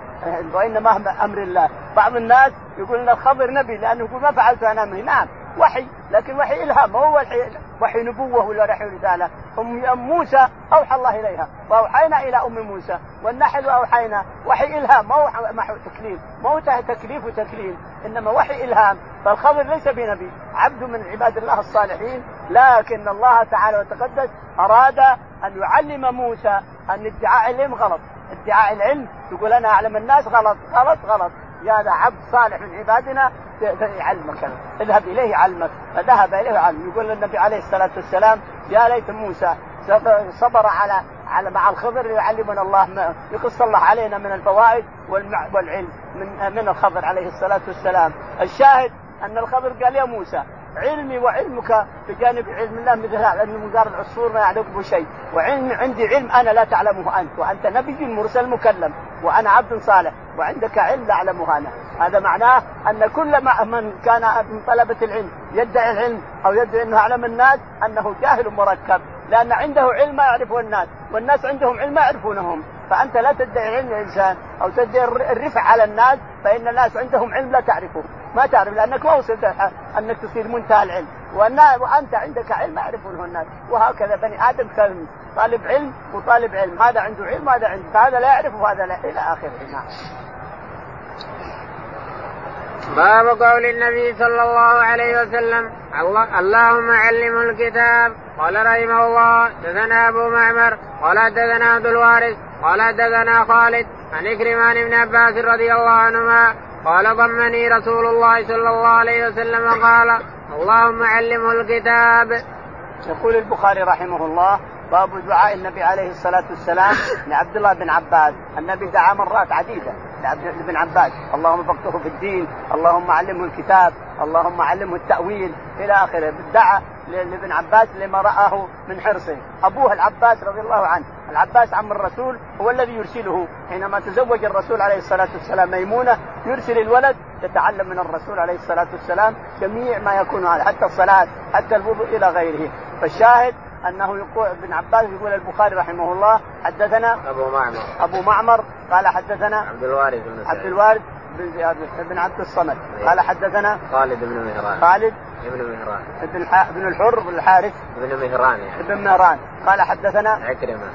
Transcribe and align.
وإنما 0.53 0.95
أمر 1.25 1.37
الله. 1.37 1.69
بعض 1.95 2.15
الناس 2.15 2.51
يقول 2.77 2.99
إن 2.99 3.09
الخضر 3.09 3.51
نبي 3.51 3.77
لأنه 3.77 4.05
يقول 4.05 4.21
ما 4.21 4.31
فعلت 4.31 4.63
عن 4.63 4.79
أمري. 4.79 5.01
نعم 5.01 5.27
وحي. 5.57 5.87
لكن 6.11 6.39
وحي 6.39 6.63
إلهام. 6.63 6.91
ما 6.91 6.99
هو 6.99 7.15
وحي, 7.15 7.51
وحي 7.81 8.03
نبوة 8.03 8.45
ولا 8.45 8.63
وحي 8.63 8.85
رسالة؟ 8.85 9.29
ام 9.59 9.97
موسى 9.97 10.47
أوحى 10.73 10.95
الله 10.95 11.19
إليها. 11.19 11.47
وأوحينا 11.69 12.23
إلى 12.23 12.37
أم 12.37 12.59
موسى. 12.59 12.99
والنحل 13.23 13.69
أوحينا. 13.69 14.23
وحي 14.45 14.77
إلهام. 14.77 15.07
ما 15.07 15.15
هو 15.15 15.29
تكليف. 15.85 16.19
ما 16.43 16.49
هو 16.49 16.59
تكليف 16.87 17.25
وتكليم 17.25 17.77
إنما 18.05 18.31
وحي 18.31 18.63
إلهام. 18.63 18.97
فالخضر 19.25 19.63
ليس 19.63 19.87
بنبي. 19.87 20.31
عبد 20.55 20.83
من 20.83 21.03
عباد 21.11 21.37
الله 21.37 21.59
الصالحين. 21.59 22.23
لكن 22.49 23.07
الله 23.07 23.43
تعالى 23.43 23.77
وتقدس 23.79 24.29
أراد 24.59 24.99
أن 25.43 25.59
يعلم 25.61 26.15
موسى 26.15 26.59
أن 26.89 27.05
ادعاء 27.05 27.51
العلم 27.51 27.73
غلط. 27.73 27.99
ادعاء 28.31 28.73
العلم 28.73 29.07
يقول 29.31 29.53
أنا 29.53 29.69
أعلم 29.69 29.97
الناس 29.97 30.27
غلط 30.27 30.57
غلط 30.73 30.99
غلط. 31.07 31.31
يا 31.63 31.73
هذا 31.73 31.91
عبد 31.91 32.15
صالح 32.31 32.61
من 32.61 32.77
عبادنا 32.77 33.31
يعلمك 33.81 34.49
اذهب 34.81 35.03
إليه 35.03 35.31
يعلمك 35.31 35.69
فذهب 35.95 36.33
إليه 36.33 36.51
يعلم 36.51 36.89
يقول 36.89 37.11
النبي 37.11 37.37
عليه 37.37 37.57
الصلاة 37.57 37.89
والسلام 37.95 38.39
يا 38.69 38.89
ليت 38.89 39.09
موسى 39.09 39.55
صبر 40.39 40.65
على 40.65 41.01
على 41.27 41.49
مع 41.49 41.69
الخضر 41.69 42.05
يعلمنا 42.05 42.61
الله 42.61 43.13
يقص 43.31 43.61
الله 43.61 43.79
علينا 43.79 44.17
من 44.17 44.31
الفوائد 44.31 44.85
والعلم 45.53 45.89
من 46.15 46.55
من 46.55 46.67
الخضر 46.67 47.05
عليه 47.05 47.27
الصلاة 47.27 47.61
والسلام. 47.67 48.13
الشاهد 48.41 48.91
أن 49.23 49.37
الخضر 49.37 49.83
قال 49.83 49.95
يا 49.95 50.05
موسى 50.05 50.43
علمي 50.77 51.17
وعلمك 51.17 51.85
بجانب 52.09 52.49
علم 52.49 52.77
الله 52.77 52.95
مثل 52.95 53.15
هذا 53.15 53.45
مقدار 53.45 53.87
العصفور 53.87 54.31
ما 54.31 54.39
يعلمه 54.39 54.81
شيء. 54.81 55.05
وعلم 55.33 55.71
عندي 55.71 56.07
علم 56.07 56.31
أنا 56.31 56.49
لا 56.49 56.63
تعلمه 56.63 57.19
أنت 57.19 57.39
وأنت 57.39 57.67
نبي 57.67 58.05
مرسل 58.05 58.49
مكلم 58.49 58.93
وأنا 59.23 59.49
عبد 59.49 59.81
صالح 59.81 60.13
وعندك 60.37 60.77
علم 60.77 61.07
لا 61.07 61.13
أعلمه 61.13 61.57
أنا. 61.57 61.69
هذا 61.99 62.19
معناه 62.19 62.63
أن 62.89 63.07
كل 63.07 63.43
ما 63.43 63.63
من 63.63 63.93
كان 64.05 64.21
من 64.21 64.61
طلبة 64.67 64.97
العلم 65.01 65.31
يدعي 65.53 65.91
العلم 65.91 66.21
أو 66.45 66.53
يدعي 66.53 66.83
إنه 66.83 66.97
أعلم 66.97 67.25
الناس 67.25 67.59
أنه 67.85 68.15
جاهل 68.21 68.49
مركب 68.49 69.01
لأن 69.29 69.51
عنده 69.51 69.81
علم 69.81 70.15
ما 70.15 70.23
يعرفه 70.23 70.59
الناس 70.59 70.87
والناس 71.11 71.45
عندهم 71.45 71.79
علم 71.79 71.93
ما 71.93 72.01
يعرفونهم. 72.01 72.63
فأنت 72.91 73.17
لا 73.17 73.33
تدعي 73.33 73.77
علم 73.77 73.87
الإنسان 73.87 74.35
أو 74.61 74.69
تدعي 74.69 75.03
الرفع 75.05 75.61
على 75.61 75.83
الناس 75.83 76.19
فإن 76.43 76.67
الناس 76.67 76.97
عندهم 76.97 77.33
علم 77.33 77.51
لا 77.51 77.59
تعرفه. 77.59 78.03
ما 78.35 78.45
تعرف 78.45 78.73
لأنك 78.73 79.05
ما 79.05 79.13
وصلت 79.13 79.43
أنك 79.97 80.17
تصير 80.17 80.47
منتهى 80.47 80.83
العلم 80.83 81.07
وأنت 81.79 82.15
عندك 82.15 82.51
علم 82.51 82.75
ما 82.75 82.81
يعرفونه 82.81 83.25
الناس 83.25 83.45
وهكذا 83.69 84.15
بني 84.15 84.49
آدم 84.49 84.67
كان 84.77 85.05
طالب 85.35 85.67
علم 85.67 85.93
وطالب 86.13 86.55
علم. 86.55 86.81
هذا 86.81 87.01
عنده 87.01 87.25
علم 87.25 87.47
وهذا 87.47 87.67
عنده 87.67 87.83
فهذا 87.93 88.19
لا 88.19 88.27
يعرف 88.27 88.55
وهذا 88.55 88.85
لا 88.85 88.97
إلى 89.03 89.19
آخره. 89.19 89.51
نعم. 89.71 89.85
باب 92.95 93.27
قول 93.27 93.65
النبي 93.65 94.13
صلى 94.13 94.43
الله 94.43 94.83
عليه 94.89 95.21
وسلم 95.21 95.71
الله 95.99 96.39
اللهم 96.39 96.91
علم 96.91 97.37
الكتاب. 97.49 98.13
قال 98.39 98.55
رحمه 98.65 99.05
الله 99.05 99.49
دثنا 99.63 100.09
أبو 100.09 100.29
معمر 100.29 100.77
قال 101.01 101.33
دثنا 101.33 101.65
عبد 101.65 101.85
الوارث. 101.85 102.37
قال 102.61 102.95
دثنا 102.95 103.45
خالد 103.45 103.87
عن 104.13 104.27
إكرمان 104.27 104.87
بن 104.87 104.93
عباس 104.93 105.45
رضي 105.45 105.73
الله 105.73 105.91
عنهما 105.91 106.53
قال 106.85 107.17
ضمني 107.17 107.67
رسول 107.67 108.05
الله 108.05 108.47
صلى 108.47 108.69
الله 108.69 108.87
عليه 108.87 109.27
وسلم 109.27 109.69
قال 109.69 110.21
اللهم 110.53 111.03
علمه 111.03 111.51
الكتاب. 111.51 112.31
يقول 113.07 113.35
البخاري 113.35 113.81
رحمه 113.81 114.25
الله 114.25 114.59
باب 114.91 115.27
دعاء 115.27 115.53
النبي 115.53 115.83
عليه 115.83 116.09
الصلاة 116.09 116.43
والسلام 116.49 116.95
لعبد 117.27 117.55
الله 117.55 117.73
بن 117.73 117.89
عباس 117.89 118.33
النبي 118.57 118.85
دعا 118.85 119.13
مرات 119.13 119.51
عديدة 119.51 119.91
لعبد 120.21 120.67
بن 120.67 120.75
عباس. 120.75 121.11
اللهم 121.33 121.63
فقهه 121.63 121.99
في 121.99 122.07
الدين 122.07 122.47
اللهم 122.73 123.11
علمه 123.11 123.45
الكتاب 123.45 123.93
اللهم 124.21 124.61
علمه 124.61 124.95
التأويل. 124.95 125.51
إلى 125.79 125.93
آخره. 125.93 126.33
دعا 126.53 126.81
لابن 127.07 127.51
عباس 127.51 127.87
لما 127.99 128.21
رآه 128.21 128.67
من 128.87 129.01
حرصه. 129.01 129.37
أبوه 129.63 129.93
العباس 129.93 130.43
رضي 130.43 130.61
الله 130.61 130.87
عنه. 130.87 131.05
العباس 131.29 131.73
عم 131.73 131.91
الرسول 131.91 132.37
هو 132.61 132.69
الذي 132.69 132.93
يرسله. 132.93 133.47
حينما 133.69 133.99
تزوج 133.99 134.45
الرسول 134.45 134.81
عليه 134.81 134.97
الصلاة 134.97 135.27
والسلام 135.33 135.71
ميمونة 135.71 136.17
يرسل 136.45 136.77
الولد 136.77 137.15
يتعلم 137.43 137.89
من 137.89 137.99
الرسول 137.99 138.39
عليه 138.39 138.55
الصلاة 138.55 138.87
والسلام 138.91 139.35
جميع 139.61 139.99
ما 139.99 140.13
يكون 140.13 140.45
هذا 140.45 140.63
حتى 140.63 140.85
الصلاة 140.85 141.27
حتى 141.53 141.75
الوضوء 141.75 142.05
إلى 142.05 142.29
غيره. 142.29 142.69
فالشاهد 143.01 143.53
أنه 143.87 144.17
يقول 144.17 144.47
ابن 144.47 144.73
عباس 144.73 145.03
يقول 145.03 145.33
البخاري 145.33 145.75
رحمه 145.75 146.13
الله 146.13 146.41
حدثنا 146.63 147.29
أبو 147.29 147.49
معمر. 147.49 147.79
أبو 147.99 148.21
معمر 148.21 148.63
قال 148.91 149.07
حدثنا 149.07 149.57
عبد 149.57 149.83
الوارث 149.83 150.23
بن 150.25 150.43
عبد 150.45 150.65
الوارث 150.65 151.01
بن 152.09 152.17
عبد 152.17 152.39
الصمد. 152.39 152.77
إيه. 152.99 153.09
قال 153.09 153.19
حدثنا 153.19 153.79
خالد 153.91 154.19
بن 154.23 154.45
مهران. 154.45 154.81
خالد 154.81 155.13
ابن 155.45 155.71
مهران. 155.71 156.01
ابن 156.21 156.47
ابن 156.53 156.87
الحر 156.87 157.19
بن 157.19 157.35
الحارث. 157.35 157.73
ابن 157.97 158.15
مهران 158.15 158.59
يعني. 158.59 158.79
ابن 158.79 159.03
مهران. 159.03 159.37
قال 159.67 159.81
حدثنا 159.81 160.29
عكرمة. 160.29 160.89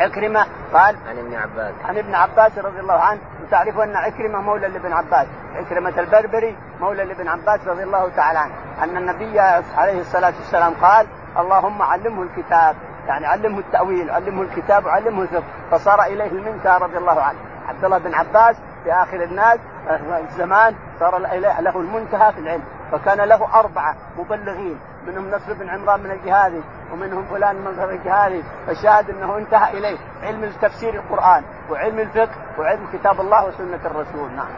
عكرمة 0.00 0.46
قال 0.72 0.96
عن 1.08 1.18
ابن 1.18 1.34
عباس. 1.34 1.74
عن 1.84 1.98
ابن 1.98 2.14
عباس 2.14 2.58
رضي 2.58 2.80
الله 2.80 2.94
عنه. 2.94 3.20
وتعرف 3.42 3.78
أن 3.78 3.96
عكرمة 3.96 4.40
مولى 4.40 4.68
لابن 4.68 4.92
عباس. 4.92 5.26
عكرمة 5.54 6.00
البربري 6.00 6.56
مولى 6.80 7.04
لابن 7.04 7.28
عباس 7.28 7.68
رضي 7.68 7.82
الله 7.82 8.08
تعالى 8.08 8.38
عنه. 8.38 8.54
أن 8.82 8.96
النبي 8.96 9.40
عليه 9.76 10.00
الصلاة 10.00 10.34
والسلام 10.38 10.74
قال 10.74 11.06
اللهم 11.38 11.82
علمه 11.82 12.22
الكتاب 12.22 12.76
يعني 13.06 13.26
علمه 13.26 13.58
التأويل 13.58 14.10
علمه 14.10 14.42
الكتاب 14.42 14.84
وعلمه 14.84 15.22
الفقه. 15.22 15.44
فصار 15.70 16.02
إليه 16.02 16.30
المنتهى 16.30 16.78
رضي 16.78 16.98
الله 16.98 17.22
عنه. 17.22 17.38
عبد 17.68 17.84
الله 17.84 17.98
بن 17.98 18.14
عباس 18.14 18.56
في 18.84 18.92
آخر 18.92 19.22
الناس 19.22 19.58
الزمان 20.28 20.74
صار 21.00 21.18
له 21.18 21.76
المنتهى 21.80 22.32
في 22.32 22.38
العلم. 22.38 22.62
فكان 22.92 23.20
له 23.20 23.60
أربعة 23.60 23.96
مبلغين 24.18 24.80
منهم 25.06 25.30
نصر 25.30 25.52
بن 25.52 25.68
عمران 25.68 26.00
من 26.00 26.10
الجهادي 26.10 26.60
ومنهم 26.92 27.24
فلان 27.24 27.56
من 27.56 27.66
الجهادي 27.90 28.42
فشاهد 28.66 29.10
أنه 29.10 29.36
انتهى 29.36 29.78
إليه 29.78 29.98
علم 30.22 30.52
تفسير 30.62 30.94
القرآن 30.94 31.44
وعلم 31.70 31.98
الفقه 31.98 32.34
وعلم 32.58 32.86
كتاب 32.92 33.20
الله 33.20 33.46
وسنة 33.46 33.80
الرسول. 33.84 34.30
نعم. 34.32 34.48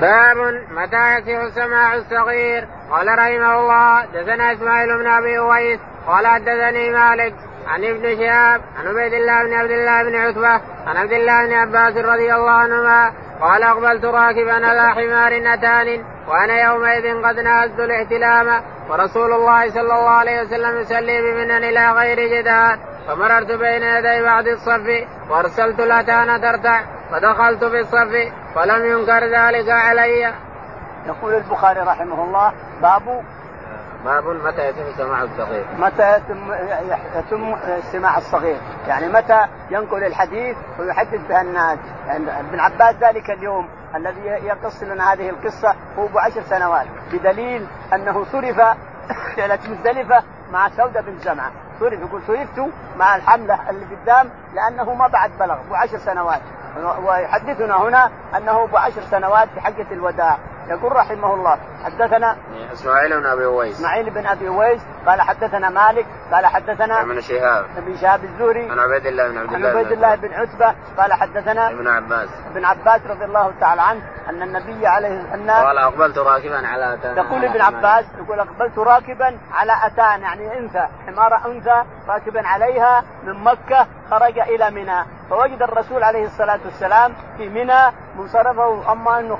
باب 0.00 0.36
متى 0.70 1.18
يصح 1.18 1.54
سماع 1.54 1.94
الصغير؟ 1.94 2.68
قال 2.90 3.08
رحمه 3.18 3.60
الله 3.60 4.04
دثنا 4.04 4.52
إسماعيل 4.52 4.98
بن 4.98 5.06
أبي 5.06 5.38
أويس 5.38 5.80
قال 6.06 6.26
حدثني 6.26 6.90
مالك 6.90 7.34
عن 7.68 7.84
ابن 7.84 8.16
شهاب 8.16 8.60
عن 8.78 8.86
عبيد 8.86 9.12
الله 9.12 9.44
بن 9.44 9.52
عبد 9.52 9.70
الله 9.70 10.02
بن 10.02 10.16
عتبة 10.16 10.60
عن 10.86 10.96
عبد 10.96 11.12
الله 11.12 11.46
بن 11.46 11.52
عباس 11.52 11.96
رضي 11.96 12.34
الله 12.34 12.50
عنهما 12.50 13.12
قال 13.40 13.62
أقبلت 13.62 14.04
راكبا 14.04 14.66
على 14.66 14.90
حمار 14.90 15.54
اتان 15.54 16.04
وأنا 16.28 16.62
يومئذ 16.62 17.22
قد 17.24 17.40
نهزت 17.40 17.80
الاحتلام 17.80 18.62
ورسول 18.90 19.32
الله 19.32 19.68
صلى 19.70 19.80
الله 19.80 20.10
عليه 20.10 20.42
وسلم 20.42 20.80
يصلي 20.80 21.22
بمنن 21.22 21.64
إلى 21.64 21.92
غير 21.92 22.40
جدار 22.40 22.78
فمررت 23.08 23.52
بين 23.52 23.82
يدي 23.82 24.22
بعض 24.22 24.46
الصف 24.48 25.06
وأرسلت 25.30 25.80
الأتان 25.80 26.40
ترتع 26.40 26.80
فدخلت 27.10 27.64
في 27.64 27.80
الصف 27.80 28.32
فلم 28.58 28.84
ينكر 28.84 29.24
ذلك 29.24 29.68
علي. 29.68 30.34
يقول 31.06 31.34
البخاري 31.34 31.80
رحمه 31.80 32.24
الله 32.24 32.52
باب 32.82 33.22
باب 34.04 34.24
متى 34.26 34.68
يتم 34.68 34.92
سماع 34.96 35.22
الصغير؟ 35.22 35.66
متى 35.78 36.16
يتم 36.16 36.52
يتم 37.16 37.56
سماع 37.92 38.18
الصغير؟ 38.18 38.60
يعني 38.88 39.08
متى 39.08 39.46
ينقل 39.70 40.04
الحديث 40.04 40.56
ويحدث 40.78 41.20
بها 41.28 41.42
الناس؟ 41.42 41.78
يعني 42.06 42.40
ابن 42.40 42.60
عباس 42.60 42.94
ذلك 42.94 43.30
اليوم 43.30 43.68
الذي 43.94 44.26
يقص 44.26 44.82
لنا 44.82 45.12
هذه 45.12 45.30
القصة 45.30 45.74
هو 45.98 46.06
أبو 46.06 46.18
عشر 46.18 46.42
سنوات 46.42 46.86
بدليل 47.12 47.66
أنه 47.92 48.24
صرف 48.24 48.60
ليله 49.38 49.58
مزدلفه 49.68 50.22
مع 50.52 50.68
سودة 50.68 51.00
بن 51.00 51.18
زمعه 51.18 51.50
صرف 51.80 52.00
يقول 52.00 52.22
صرفت 52.26 52.72
مع 52.98 53.16
الحملة 53.16 53.70
اللي 53.70 53.86
قدام 53.94 54.30
لأنه 54.54 54.94
ما 54.94 55.06
بعد 55.06 55.30
بلغ 55.40 55.54
ابو 55.54 55.74
عشر 55.74 55.98
سنوات. 55.98 56.40
ويحدثنا 57.04 57.76
هنا 57.76 58.10
أنه 58.36 58.64
ابو 58.64 58.76
عشر 58.76 59.02
سنوات 59.10 59.48
في 59.54 59.60
حجه 59.60 59.86
الوداع. 59.92 60.38
يقول 60.68 60.92
رحمه 60.92 61.34
الله 61.34 61.58
حدثنا 61.84 62.36
إسماعيل 62.72 63.20
بن 63.20 63.26
أبي 63.26 63.44
أويس. 63.44 63.76
إسماعيل 63.76 64.10
بن 64.10 64.26
أبي 64.26 64.48
أويس 64.48 64.82
قال 65.06 65.20
حدثنا 65.20 65.68
مالك 65.68 66.06
قال 66.32 66.46
حدثنا 66.46 67.02
ابن 67.02 67.20
شهاب. 67.20 67.64
ابن 67.76 67.96
شهاب 67.96 68.24
الزهري 68.24 68.70
عن 68.70 68.78
عبيد 68.78 69.06
الله 69.06 69.28
بن 69.28 69.38
عبد 69.38 69.54
الله 69.54 69.68
عن 69.68 69.76
عبيد 69.76 69.92
الله 69.92 70.14
بن 70.14 70.34
عتبة 70.34 70.74
قال 70.98 71.12
حدثنا 71.12 71.70
ابن 71.70 71.88
عباس. 71.88 72.28
ابن 72.50 72.64
عباس 72.64 73.00
رضي 73.06 73.24
الله 73.24 73.52
تعالى 73.60 73.82
عنه 73.82 74.02
أن 74.28 74.42
النبي 74.42 74.86
عليه 74.86 75.34
ان 75.34 75.50
قال 75.50 75.78
أقبلت 75.78 76.18
راكبا 76.18 76.66
على 76.66 76.94
اتان 76.94 77.16
يقول 77.16 77.44
ابن 77.44 77.60
عباس 77.60 78.04
يقول 78.18 78.40
أقبلت 78.40 78.78
راكبا 78.78 79.38
على 79.52 79.72
اتان 79.86 80.22
يعني 80.22 80.58
أنثى 80.58 80.86
حمار 81.06 81.46
أنثى 81.46 81.82
راكبا 82.08 82.48
عليها 82.48 83.04
من 83.24 83.44
مكة 83.44 83.86
خرج 84.10 84.38
إلى 84.38 84.70
منى. 84.70 85.04
فوجد 85.30 85.62
الرسول 85.62 86.02
عليه 86.02 86.24
الصلاة 86.24 86.60
والسلام 86.64 87.14
في 87.36 87.48
منى 87.48 87.92
منصرفه 88.16 88.92
أما 88.92 89.20
انه 89.20 89.38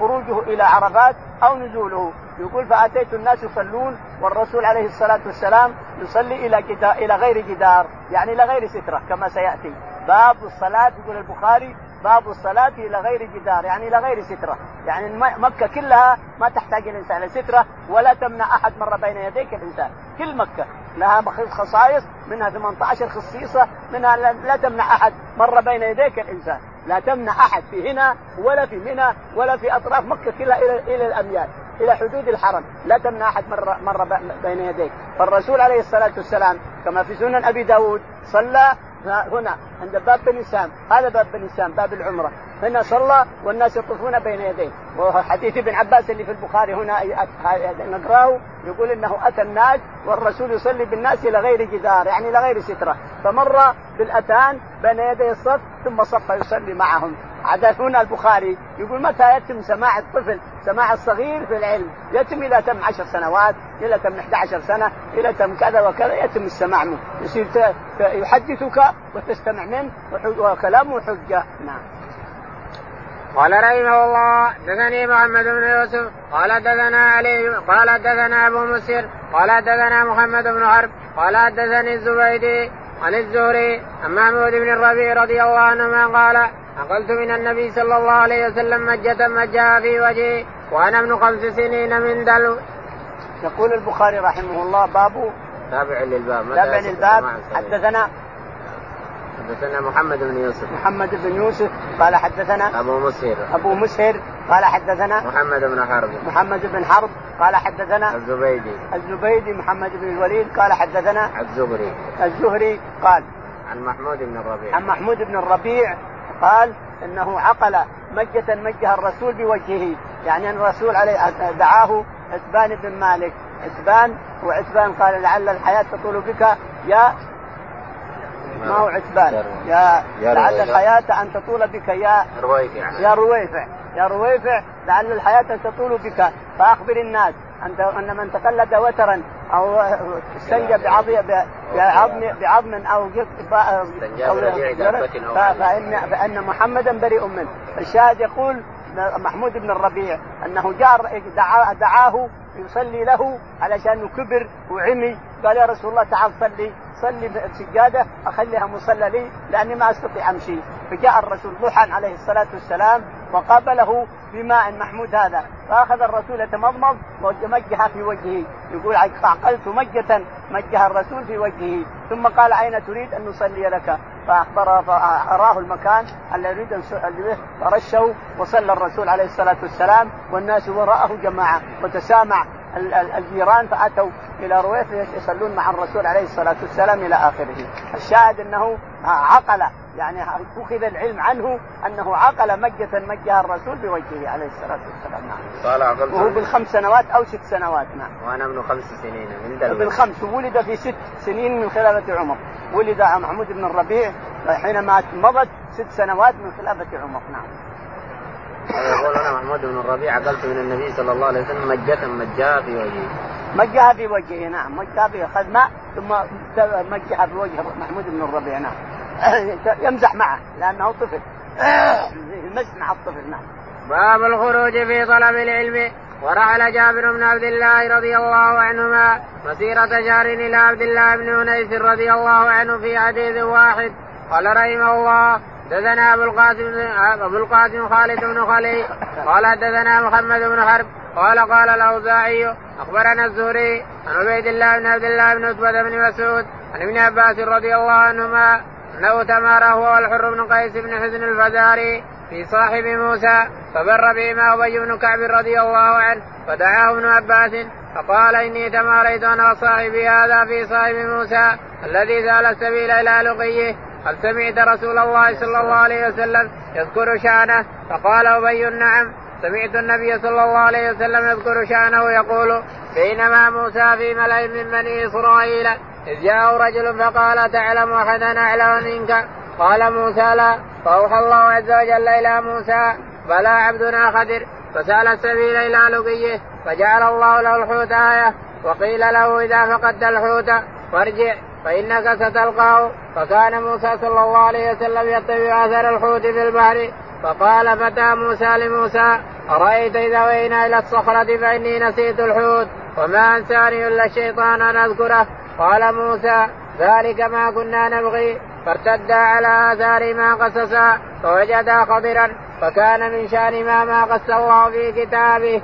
خروجه 0.00 0.38
إلى 0.38 0.62
عرفات 0.62 1.16
أو 1.42 1.56
نزوله. 1.56 2.12
يقول 2.38 2.66
فأتيت 2.66 3.14
الناس 3.14 3.42
يصلون 3.42 3.98
والرسول 4.20 4.64
عليه 4.64 4.86
الصلاة 4.86 5.20
والسلام 5.26 5.74
يصلي 5.98 6.46
إلى 6.46 6.58
إلى 7.04 7.16
غير 7.16 7.40
جدار. 7.40 7.86
يعني 8.10 8.32
إلى 8.32 8.44
غير 8.44 8.68
سترة 8.68 9.02
كما 9.08 9.28
سيأتي. 9.28 9.72
باب 10.08 10.36
الصلاة 10.44 10.92
يقول 11.04 11.16
البخاري 11.16 11.76
باب 12.04 12.28
الصلاة 12.28 12.72
إلى 12.78 12.98
غير 12.98 13.28
جدار. 13.34 13.64
يعني 13.64 13.88
إلى 13.88 13.98
غير 13.98 14.22
سترة. 14.22 14.56
يعني 14.86 15.18
مكة 15.38 15.66
كلها 15.66 16.18
ما 16.40 16.48
تحتاج 16.48 16.88
الإنسان 16.88 17.16
إلى 17.16 17.28
سترة 17.28 17.66
ولا 17.88 18.14
تمنع 18.14 18.44
أحد 18.54 18.72
مر 18.80 18.96
بين 18.96 19.16
يديك 19.16 19.54
الإنسان. 19.54 19.90
كل 20.18 20.36
مكة. 20.36 20.66
لها 20.96 21.22
خصائص 21.50 22.04
منها 22.28 22.50
18 22.50 23.08
خصيصة 23.08 23.68
منها 23.92 24.16
لا 24.16 24.56
تمنع 24.56 24.94
أحد. 24.94 25.12
مر 25.38 25.60
بين 25.60 25.82
يديك 25.82 26.18
الإنسان. 26.18 26.58
لا 26.86 27.00
تمنع 27.00 27.32
أحد 27.32 27.62
في 27.70 27.90
هنا 27.90 28.16
ولا 28.38 28.66
في 28.66 28.76
منى 28.76 29.14
ولا 29.36 29.56
في 29.56 29.76
أطراف 29.76 30.04
مكة 30.04 30.30
كلها 30.38 30.58
إلى 30.58 30.94
إلى 30.94 31.06
الأميال 31.06 31.48
إلى 31.80 31.96
حدود 31.96 32.28
الحرم. 32.28 32.64
لا 32.86 32.98
تمنع 32.98 33.28
أحد 33.28 33.48
مر 33.48 33.76
مر 33.82 34.04
بين 34.42 34.60
يديك. 34.60 34.92
فالرسول 35.18 35.60
عليه 35.60 35.80
الصلاة 35.80 36.12
والسلام 36.16 36.58
كما 36.84 37.02
في 37.02 37.14
سنن 37.14 37.44
أبي 37.44 37.62
داود 37.62 38.00
صلى 38.24 38.72
هنا 39.08 39.56
عند 39.82 39.96
باب 39.96 40.20
بني 40.24 40.42
سام. 40.42 40.70
هذا 40.90 41.08
باب 41.08 41.26
بني 41.32 41.48
سام 41.48 41.72
باب 41.72 41.92
العمرة. 41.92 42.30
هنا 42.62 42.82
صلى 42.82 43.24
والناس 43.44 43.76
يطوفون 43.76 44.18
بين 44.18 44.40
يديه. 44.40 44.70
وحديث 44.98 45.56
ابن 45.56 45.74
عباس 45.74 46.10
اللي 46.10 46.24
في 46.24 46.30
البخاري 46.30 46.74
هنا 46.74 47.02
نقراه 47.90 48.38
يقول 48.66 48.90
إنه 48.90 49.16
أتى 49.22 49.42
الناس 49.42 49.80
والرسول 50.06 50.50
يصلي 50.50 50.84
بالناس 50.84 51.26
إلى 51.26 51.38
غير 51.38 51.62
جدار 51.62 52.06
يعني 52.06 52.28
إلى 52.28 52.38
غير 52.38 52.60
سترة. 52.60 52.96
فمر 53.24 53.74
بالأتان 53.98 54.60
بين 54.82 54.98
يدي 54.98 55.30
الصف 55.30 55.60
ثم 55.84 56.04
صف 56.04 56.30
يصلي 56.30 56.74
معهم. 56.74 57.16
عدا 57.46 57.70
هنا 57.70 58.00
البخاري 58.00 58.58
يقول 58.78 59.02
متى 59.02 59.36
يتم 59.36 59.62
سماع 59.62 59.98
الطفل 59.98 60.40
سماع 60.64 60.92
الصغير 60.92 61.46
في 61.46 61.56
العلم؟ 61.56 61.90
يتم 62.12 62.42
إلى 62.42 62.62
تم 62.62 62.84
عشر 62.84 63.04
سنوات 63.04 63.54
إلى 63.80 63.98
تم 63.98 64.18
11 64.18 64.60
سنة 64.60 64.92
إلى 65.14 65.32
تم 65.32 65.56
كذا 65.56 65.80
وكذا 65.80 66.24
يتم 66.24 66.42
السماع 66.42 66.84
منه. 66.84 66.98
يصير 67.22 67.46
يحدثك 68.00 68.82
وتستمع 69.14 69.64
منه 69.64 69.90
وكلامه 70.38 71.00
حجة. 71.00 71.44
نعم. 71.66 71.80
قال 73.36 73.52
رحمه 73.52 74.04
الله 74.04 74.52
دثني 74.66 75.06
محمد 75.06 75.44
بن 75.44 75.62
يوسف 75.62 76.10
قال 76.32 76.60
دثنا 76.60 76.98
علي 76.98 77.48
قال 77.48 78.02
دثنا 78.02 78.46
أبو 78.46 78.64
مسر 78.64 79.08
قال 79.32 79.64
دثنا 79.64 80.04
محمد 80.04 80.44
بن 80.44 80.66
حرب 80.66 80.90
قال 81.16 81.54
دثني 81.54 81.94
الزبيدي 81.94 82.70
عن 83.02 83.14
الزهري 83.14 83.82
عن 84.04 84.14
محمود 84.14 84.52
بن 84.52 84.72
الربيع 84.72 85.22
رضي 85.22 85.42
الله 85.42 85.58
عنهما 85.58 86.06
قال 86.06 86.50
أقلت 86.78 87.10
من 87.10 87.30
النبي 87.30 87.70
صلى 87.70 87.96
الله 87.96 88.12
عليه 88.12 88.46
وسلم 88.46 88.86
مجة 88.86 89.28
مجها 89.28 89.80
في 89.80 90.00
وجهي 90.00 90.44
وأنا 90.72 91.00
ابن 91.00 91.16
خمس 91.16 91.40
سنين 91.40 92.00
من 92.00 92.24
دلو. 92.24 92.56
يقول 93.42 93.72
البخاري 93.72 94.18
رحمه 94.18 94.62
الله 94.62 94.86
باب 94.86 95.32
تابع 95.70 96.02
للباب. 96.02 96.54
تابع 96.54 96.78
للباب؟ 96.78 97.24
حدثنا 97.54 98.08
حدثنا 99.38 99.80
محمد 99.80 100.18
بن 100.18 100.38
يوسف. 100.38 100.72
محمد 100.72 101.10
بن 101.24 101.34
يوسف 101.34 101.70
قال 102.00 102.16
حدثنا 102.16 102.80
أبو 102.80 102.98
مسهر. 102.98 103.36
أبو 103.54 103.74
مسهر 103.74 104.20
قال 104.50 104.64
حدثنا 104.64 105.20
محمد 105.20 105.60
بن 105.60 105.84
حرب. 105.84 106.10
محمد 106.26 106.72
بن 106.72 106.84
حرب 106.84 107.10
قال 107.40 107.56
حدثنا 107.56 108.16
الزبيدي. 108.16 108.76
الزبيدي 108.94 109.52
محمد 109.52 109.90
بن 110.00 110.08
الوليد 110.08 110.46
قال 110.58 110.72
حدثنا 110.72 111.40
الزهري. 111.40 111.92
الزهري 112.22 112.80
قال 113.02 113.24
عن 113.70 113.80
محمود 113.80 114.18
بن 114.18 114.36
الربيع. 114.36 114.76
عن 114.76 114.86
محمود 114.86 115.18
بن 115.18 115.36
الربيع 115.36 115.96
قال 116.42 116.72
إنه 117.04 117.40
عقل 117.40 117.76
مجة 118.12 118.54
مجها 118.54 118.94
الرسول 118.94 119.34
بوجهه 119.34 119.96
يعني 120.26 120.50
أن 120.50 120.56
الرسول 120.56 120.96
عليه 120.96 121.30
دعاه 121.58 122.04
عتبان 122.32 122.76
بن 122.76 123.00
مالك. 123.00 123.32
عتبان 123.64 124.16
وعتبان 124.44 124.92
قال 124.92 125.22
لعل 125.22 125.48
الحياة 125.48 125.82
تطول 125.92 126.20
بك 126.20 126.56
يا 126.86 127.14
ما 128.60 128.76
هو 128.76 128.86
عتبان؟ 128.86 129.34
يا, 129.66 130.04
يا 130.20 130.34
لعل 130.34 130.54
الحياة 130.54 131.22
أن 131.22 131.32
تطول 131.32 131.66
بك 131.66 131.88
يا 131.88 132.26
رويفع. 132.42 132.90
يا 133.00 133.14
رويفع. 133.14 133.66
يا 133.94 134.06
رويفع 134.06 134.62
لعل 134.86 135.12
الحياة 135.12 135.56
تطول 135.64 135.98
بك. 135.98 136.32
فأخبر 136.58 136.96
الناس. 136.96 137.34
أن 137.62 137.80
أن 137.98 138.16
من 138.16 138.32
تقلد 138.32 138.74
وترا 138.74 139.22
أو 139.52 139.80
استنجى 140.36 140.84
بعظم 140.84 141.12
بعظم 141.74 142.20
بعظم 142.40 142.74
أو 142.74 143.08
فإن 145.54 145.96
فإن 146.10 146.42
محمدا 146.42 146.98
بريء 146.98 147.26
منه. 147.26 147.48
الشاهد 147.78 148.20
يقول 148.20 148.62
محمود 148.96 149.52
بن 149.52 149.70
الربيع 149.70 150.18
أنه 150.46 150.72
جار 150.72 151.22
دعاه 151.80 152.28
يصلي 152.56 153.04
له 153.04 153.38
علشان 153.60 154.08
كبر 154.08 154.46
وعمي. 154.70 155.18
قال 155.44 155.56
يا 155.56 155.66
رسول 155.66 155.90
الله 155.90 156.04
تعال 156.04 156.32
صلي. 156.40 156.72
صلي 157.02 157.28
بسجاده 157.28 158.06
أخليها 158.26 158.66
مصلى 158.66 159.10
لي 159.10 159.30
لأني 159.50 159.74
ما 159.74 159.90
أستطيع 159.90 160.30
أمشي. 160.30 160.58
فجاء 160.90 161.18
الرسول 161.18 161.54
ضحى 161.62 161.92
عليه 161.92 162.14
الصلاة 162.14 162.46
والسلام 162.52 163.02
وقابله 163.32 164.06
بماء 164.32 164.72
محمود 164.72 165.14
هذا. 165.14 165.44
فأخذ 165.68 166.02
الرسول 166.02 166.40
يتمضمض 166.40 166.96
ومجها 167.22 167.88
في 167.88 168.02
وجهه. 168.02 168.44
يقول 168.70 168.96
عقلت 168.96 169.68
مجة 169.68 170.20
مجها 170.50 170.86
الرسول 170.86 171.24
في 171.24 171.38
وجهه. 171.38 171.84
ثم 172.10 172.26
قال 172.26 172.52
أين 172.52 172.86
تريد 172.86 173.14
أن 173.14 173.26
نصلي 173.26 173.68
لك؟ 173.68 173.98
فاخبره 174.26 174.80
فأراه 174.80 175.58
المكان 175.58 176.04
الذي 176.34 176.60
يريد 176.60 176.72
أن 176.72 176.82
فرشه 177.60 178.14
وصلى 178.38 178.72
الرسول 178.72 179.08
عليه 179.08 179.24
الصلاة 179.24 179.56
والسلام 179.62 180.10
والناس 180.32 180.68
وراءه 180.68 181.14
جماعة. 181.22 181.60
وتسامع 181.82 182.44
الجيران 183.16 183.66
فأتوا 183.66 184.10
إلى 184.38 184.60
رويث 184.60 184.92
يصلون 185.16 185.54
مع 185.54 185.70
الرسول 185.70 186.06
عليه 186.06 186.22
الصلاة 186.22 186.56
والسلام 186.62 187.00
إلى 187.00 187.14
آخره. 187.14 187.56
الشاهد 187.94 188.40
أنه 188.40 188.78
عقل 189.04 189.62
يعني 189.98 190.22
اخذ 190.56 190.84
العلم 190.84 191.20
عنه 191.20 191.58
انه 191.86 192.16
عقل 192.16 192.60
مجة 192.60 192.88
مجها 192.92 193.40
الرسول 193.40 193.76
بوجهه 193.76 194.28
عليه 194.28 194.46
الصلاة 194.46 194.78
والسلام 194.86 195.26
نعم. 195.28 195.38
قال 195.64 195.82
عقلت 195.82 196.12
وهو 196.12 196.30
بالخمس 196.30 196.68
سنوات 196.68 197.10
أو 197.10 197.24
ست 197.24 197.42
سنوات 197.42 197.86
نعم. 197.98 198.10
وأنا 198.26 198.44
ابن 198.44 198.62
خمس 198.62 198.84
سنين 199.02 199.28
من 199.48 199.58
دلوقتي. 199.58 199.78
بالخمس 199.78 200.22
ولد 200.22 200.60
في 200.60 200.76
ست 200.76 200.94
سنين 201.20 201.60
من 201.60 201.70
خلافة 201.70 202.18
عمر. 202.18 202.36
ولد 202.74 203.02
محمود 203.02 203.46
بن 203.52 203.64
الربيع 203.64 204.12
حينما 204.48 205.02
مضت 205.14 205.48
ست 205.72 205.90
سنوات 205.90 206.34
من 206.34 206.52
خلافة 206.58 206.98
عمر 206.98 207.20
نعم. 207.32 207.44
يقول 208.70 209.14
أنا 209.14 209.32
محمود 209.32 209.60
بن 209.60 209.78
الربيع 209.80 210.14
عقلت 210.14 210.44
من 210.46 210.56
النبي 210.56 210.92
صلى 210.92 211.12
الله 211.12 211.26
عليه 211.26 211.40
وسلم 211.40 211.68
مجة 211.68 212.06
مجها 212.06 212.60
في 212.60 212.76
وجهه. 212.76 213.08
مجها 213.56 213.92
في 213.92 214.06
وجهه 214.06 214.48
نعم 214.48 214.76
مجها 214.78 215.08
في 215.08 215.24
اخذ 215.24 215.50
ماء 215.50 215.70
ثم 215.96 216.08
مجها 216.90 217.26
في 217.26 217.34
وجه 217.36 217.62
محمود 217.80 218.04
بن 218.10 218.22
الربيع 218.22 218.58
نعم. 218.58 218.72
يمزح 219.86 220.14
معه 220.14 220.38
لأنه 220.58 220.92
طفل. 220.92 221.20
يمزح 222.44 222.74
مع 222.78 222.92
الطفل 222.92 223.30
نعم. 223.30 223.40
باب 223.88 224.22
الخروج 224.22 224.72
في 224.72 225.04
طلب 225.04 225.36
العلم 225.36 225.92
ورحل 226.22 226.72
جابر 226.72 227.12
بن 227.12 227.22
عبد 227.22 227.42
الله 227.42 227.96
رضي 227.96 228.16
الله 228.16 228.58
عنهما 228.58 229.20
مسيرة 229.46 229.86
شهر 229.86 230.26
إلى 230.26 230.56
عبد 230.56 230.82
الله 230.82 231.16
بن 231.16 231.28
أنيس 231.28 231.72
رضي 231.72 232.12
الله 232.12 232.50
عنه 232.50 232.78
في 232.78 232.98
حديث 232.98 233.42
واحد 233.42 233.92
قال 234.30 234.46
رحمه 234.46 234.94
الله 234.94 235.40
دثنا 235.70 236.14
أبو 236.14 236.22
القاسم 236.22 236.78
أبو 237.22 237.36
القاسم 237.36 237.88
خالد 237.88 238.20
بن 238.20 238.46
خلي 238.46 238.82
قال 239.26 239.56
دثنا 239.56 240.00
محمد 240.00 240.40
بن 240.40 240.64
حرب 240.64 240.86
قال 241.16 241.38
قال 241.38 241.68
الأوزاعي 241.68 242.54
أخبرنا 242.80 243.24
الزهري 243.24 243.82
عن 244.06 244.16
عبيد 244.16 244.46
الله 244.46 244.78
بن 244.78 244.86
عبد 244.86 245.04
الله 245.04 245.34
بن 245.34 245.44
عتبة 245.44 245.82
بن 245.82 246.08
مسعود 246.08 246.46
عن 246.74 246.82
ابن 246.82 246.98
عباس 246.98 247.38
رضي 247.38 247.74
الله 247.74 247.92
عنهما 247.92 248.60
انه 248.98 249.22
تمارى 249.22 249.64
هو 249.64 249.94
والحر 249.94 250.34
بن 250.34 250.52
قيس 250.52 250.72
بن 250.72 250.98
حزن 250.98 251.22
الفزاري 251.22 252.04
في 252.30 252.44
صاحب 252.44 252.84
موسى 252.84 253.44
فبر 253.74 254.12
بهما 254.12 254.54
أبي 254.54 254.78
بن 254.78 254.98
كعب 254.98 255.18
رضي 255.18 255.60
الله 255.60 255.78
عنه 255.78 256.22
فدعاه 256.46 256.92
ابن 256.92 257.06
عباس 257.06 257.66
فقال 257.94 258.34
إني 258.36 258.70
تماريت 258.70 259.22
أنا 259.24 259.50
وصاحبي 259.50 260.08
هذا 260.08 260.44
في 260.44 260.64
صاحب 260.64 260.94
موسى 260.94 261.56
الذي 261.84 262.22
زال 262.22 262.46
السبيل 262.46 262.90
إلى 262.90 263.28
لقيه 263.28 263.74
هل 264.06 264.16
سمعت 264.22 264.58
رسول 264.68 264.98
الله 264.98 265.34
صلى 265.34 265.60
الله 265.60 265.74
عليه 265.74 266.08
وسلم 266.08 266.50
يذكر 266.74 267.18
شأنه؟ 267.18 267.64
فقال 267.90 268.26
أبي 268.26 268.64
نعم 268.64 269.12
سمعت 269.42 269.74
النبي 269.74 270.18
صلى 270.18 270.30
الله 270.30 270.58
عليه 270.58 270.90
وسلم 270.90 271.28
يذكر 271.30 271.64
شأنه 271.64 272.10
يقول 272.10 272.62
بينما 272.94 273.50
موسى 273.50 273.96
في 273.96 274.14
ملأ 274.14 274.46
من 274.46 274.70
بني 274.70 275.06
إسرائيل 275.06 275.66
إذ 276.06 276.22
جاءه 276.22 276.56
رجل 276.56 276.98
فقال 276.98 277.52
تعلم 277.52 277.92
أحدا 277.92 278.38
أعلم 278.38 278.84
منك؟ 278.84 279.28
قال 279.58 279.92
موسى 279.92 280.34
لا. 280.36 280.58
فأوحى 280.84 281.18
الله 281.18 281.36
عز 281.36 281.70
وجل 281.70 282.08
إلى 282.08 282.40
موسى 282.40 282.92
بلى 283.28 283.48
عبدنا 283.48 284.10
خدر 284.10 284.46
فسأل 284.74 285.08
السبيل 285.08 285.56
إلى 285.56 285.96
لقيه 285.96 286.40
فجعل 286.64 287.02
الله 287.02 287.40
له 287.40 287.56
الحوت 287.56 287.92
آية 287.92 288.34
وقيل 288.64 289.00
له 289.00 289.44
إذا 289.44 289.76
فقدت 289.76 290.02
الحوت 290.02 290.50
فارجع 290.92 291.34
فإنك 291.64 292.14
ستلقاه. 292.14 292.90
فكان 293.14 293.62
موسى 293.62 293.96
صلى 294.00 294.20
الله 294.24 294.38
عليه 294.38 294.72
وسلم 294.72 295.08
يتبع 295.08 295.66
أثر 295.66 295.96
الحوت 295.96 296.22
في 296.22 296.48
البحر 296.48 296.90
فقال 297.22 297.78
فتى 297.78 298.14
موسى 298.14 298.58
لموسى؟ 298.58 299.18
أرأيت 299.50 299.96
إذا 299.96 300.26
وينا 300.26 300.66
إلى 300.66 300.78
الصخرة 300.78 301.36
فإني 301.36 301.78
نسيت 301.78 302.20
الحوت 302.20 302.68
وما 302.98 303.36
أنساني 303.36 303.88
إلا 303.88 304.04
الشيطان 304.04 304.62
أن 304.62 304.76
أذكره. 304.76 305.26
قال 305.58 305.94
موسى 305.94 306.46
ذلك 306.78 307.20
ما 307.20 307.50
كنا 307.50 307.88
نبغي. 307.88 308.40
فارتدا 308.66 309.14
على 309.14 309.72
آثار 309.72 310.14
ما 310.14 310.34
قصصا 310.34 310.98
فوجدا 311.22 311.84
خضرا 311.84 312.30
فكان 312.60 313.12
من 313.12 313.28
شأن 313.28 313.64
ما 313.64 313.84
ما 313.84 314.04
قص 314.04 314.30
الله 314.30 314.70
في 314.70 314.92
كتابه. 314.92 315.62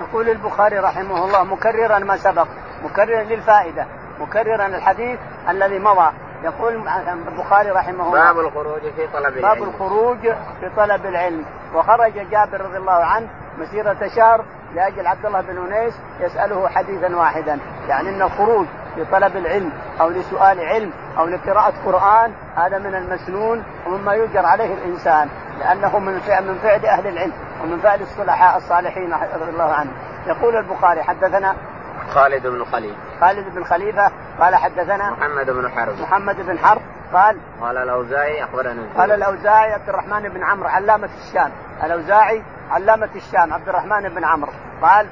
يقول 0.00 0.28
البخاري 0.28 0.78
رحمه 0.78 1.24
الله 1.24 1.44
مكررا 1.44 1.98
ما 1.98 2.16
سبق 2.16 2.46
مكررا 2.84 3.22
للفائدة 3.22 3.86
مكررا 4.20 4.66
الحديث 4.66 5.18
الذي 5.48 5.78
مضى. 5.78 6.10
يقول 6.44 6.88
البخاري 7.28 7.70
رحمه 7.70 8.06
الله 8.06 8.32
باب 8.32 8.38
الخروج 8.38 8.80
في 8.80 9.06
طلب 9.12 9.38
العلم. 9.38 9.42
باب 9.42 9.62
الخروج 9.62 10.20
في 10.60 10.70
طلب 10.76 11.06
العلم. 11.06 11.44
وخرج 11.74 12.12
جابر 12.30 12.60
رضي 12.60 12.76
الله 12.76 13.04
عنه 13.04 13.28
مسيرة 13.58 14.08
شهر 14.16 14.44
لأجل 14.74 15.06
عبد 15.06 15.26
الله 15.26 15.40
بن 15.40 15.72
أنيس 15.72 15.94
يسأله 16.20 16.68
حديثا 16.68 17.16
واحدا. 17.16 17.58
يعني 17.88 18.08
إن 18.08 18.22
الخروج 18.22 18.66
لطلب 18.96 19.36
العلم 19.36 19.72
أو 20.00 20.08
لسؤال 20.08 20.60
علم 20.60 20.90
أو 21.18 21.26
لقراءة 21.26 21.72
قرآن 21.86 22.32
هذا 22.56 22.78
من 22.78 22.94
المسنون 22.94 23.64
ومما 23.86 24.14
يجر 24.14 24.46
عليه 24.46 24.74
الإنسان 24.74 25.28
لأنه 25.58 25.98
من 25.98 26.18
فعل 26.20 26.44
من 26.44 26.58
فعل 26.58 26.86
أهل 26.86 27.06
العلم 27.06 27.32
ومن 27.62 27.78
فعل 27.78 28.00
الصلحاء 28.00 28.56
الصالحين 28.56 29.14
رضي 29.14 29.50
الله 29.50 29.72
عنهم. 29.72 29.92
يقول 30.26 30.56
البخاري 30.56 31.02
حدثنا 31.02 31.56
خالد 32.10 32.46
بن 32.46 32.64
خليل 32.64 32.94
خالد 33.20 33.54
بن 33.54 33.64
خليفة. 33.64 34.12
قال 34.40 34.54
حدثنا 34.54 35.10
محمد 35.10 35.50
بن 35.50 35.70
حرب. 35.70 36.00
محمد 36.00 36.36
بن 36.36 36.58
حرب. 36.58 36.82
قال 37.14 37.38
قال 37.60 37.76
الأوزاعي 37.76 38.44
أخبرنا. 38.44 38.82
قال 38.96 39.12
الأوزاعي 39.12 39.72
عبد 39.72 39.88
الرحمن 39.88 40.28
بن 40.28 40.44
عمرو 40.44 40.68
علامة 40.68 41.08
الشام. 41.26 41.50
الأوزاعي 41.84 42.42
علامة 42.70 43.10
الشام 43.16 43.54
عبد 43.54 43.68
الرحمن 43.68 44.08
بن 44.08 44.24
عمرو. 44.24 44.52
قال 44.82 45.06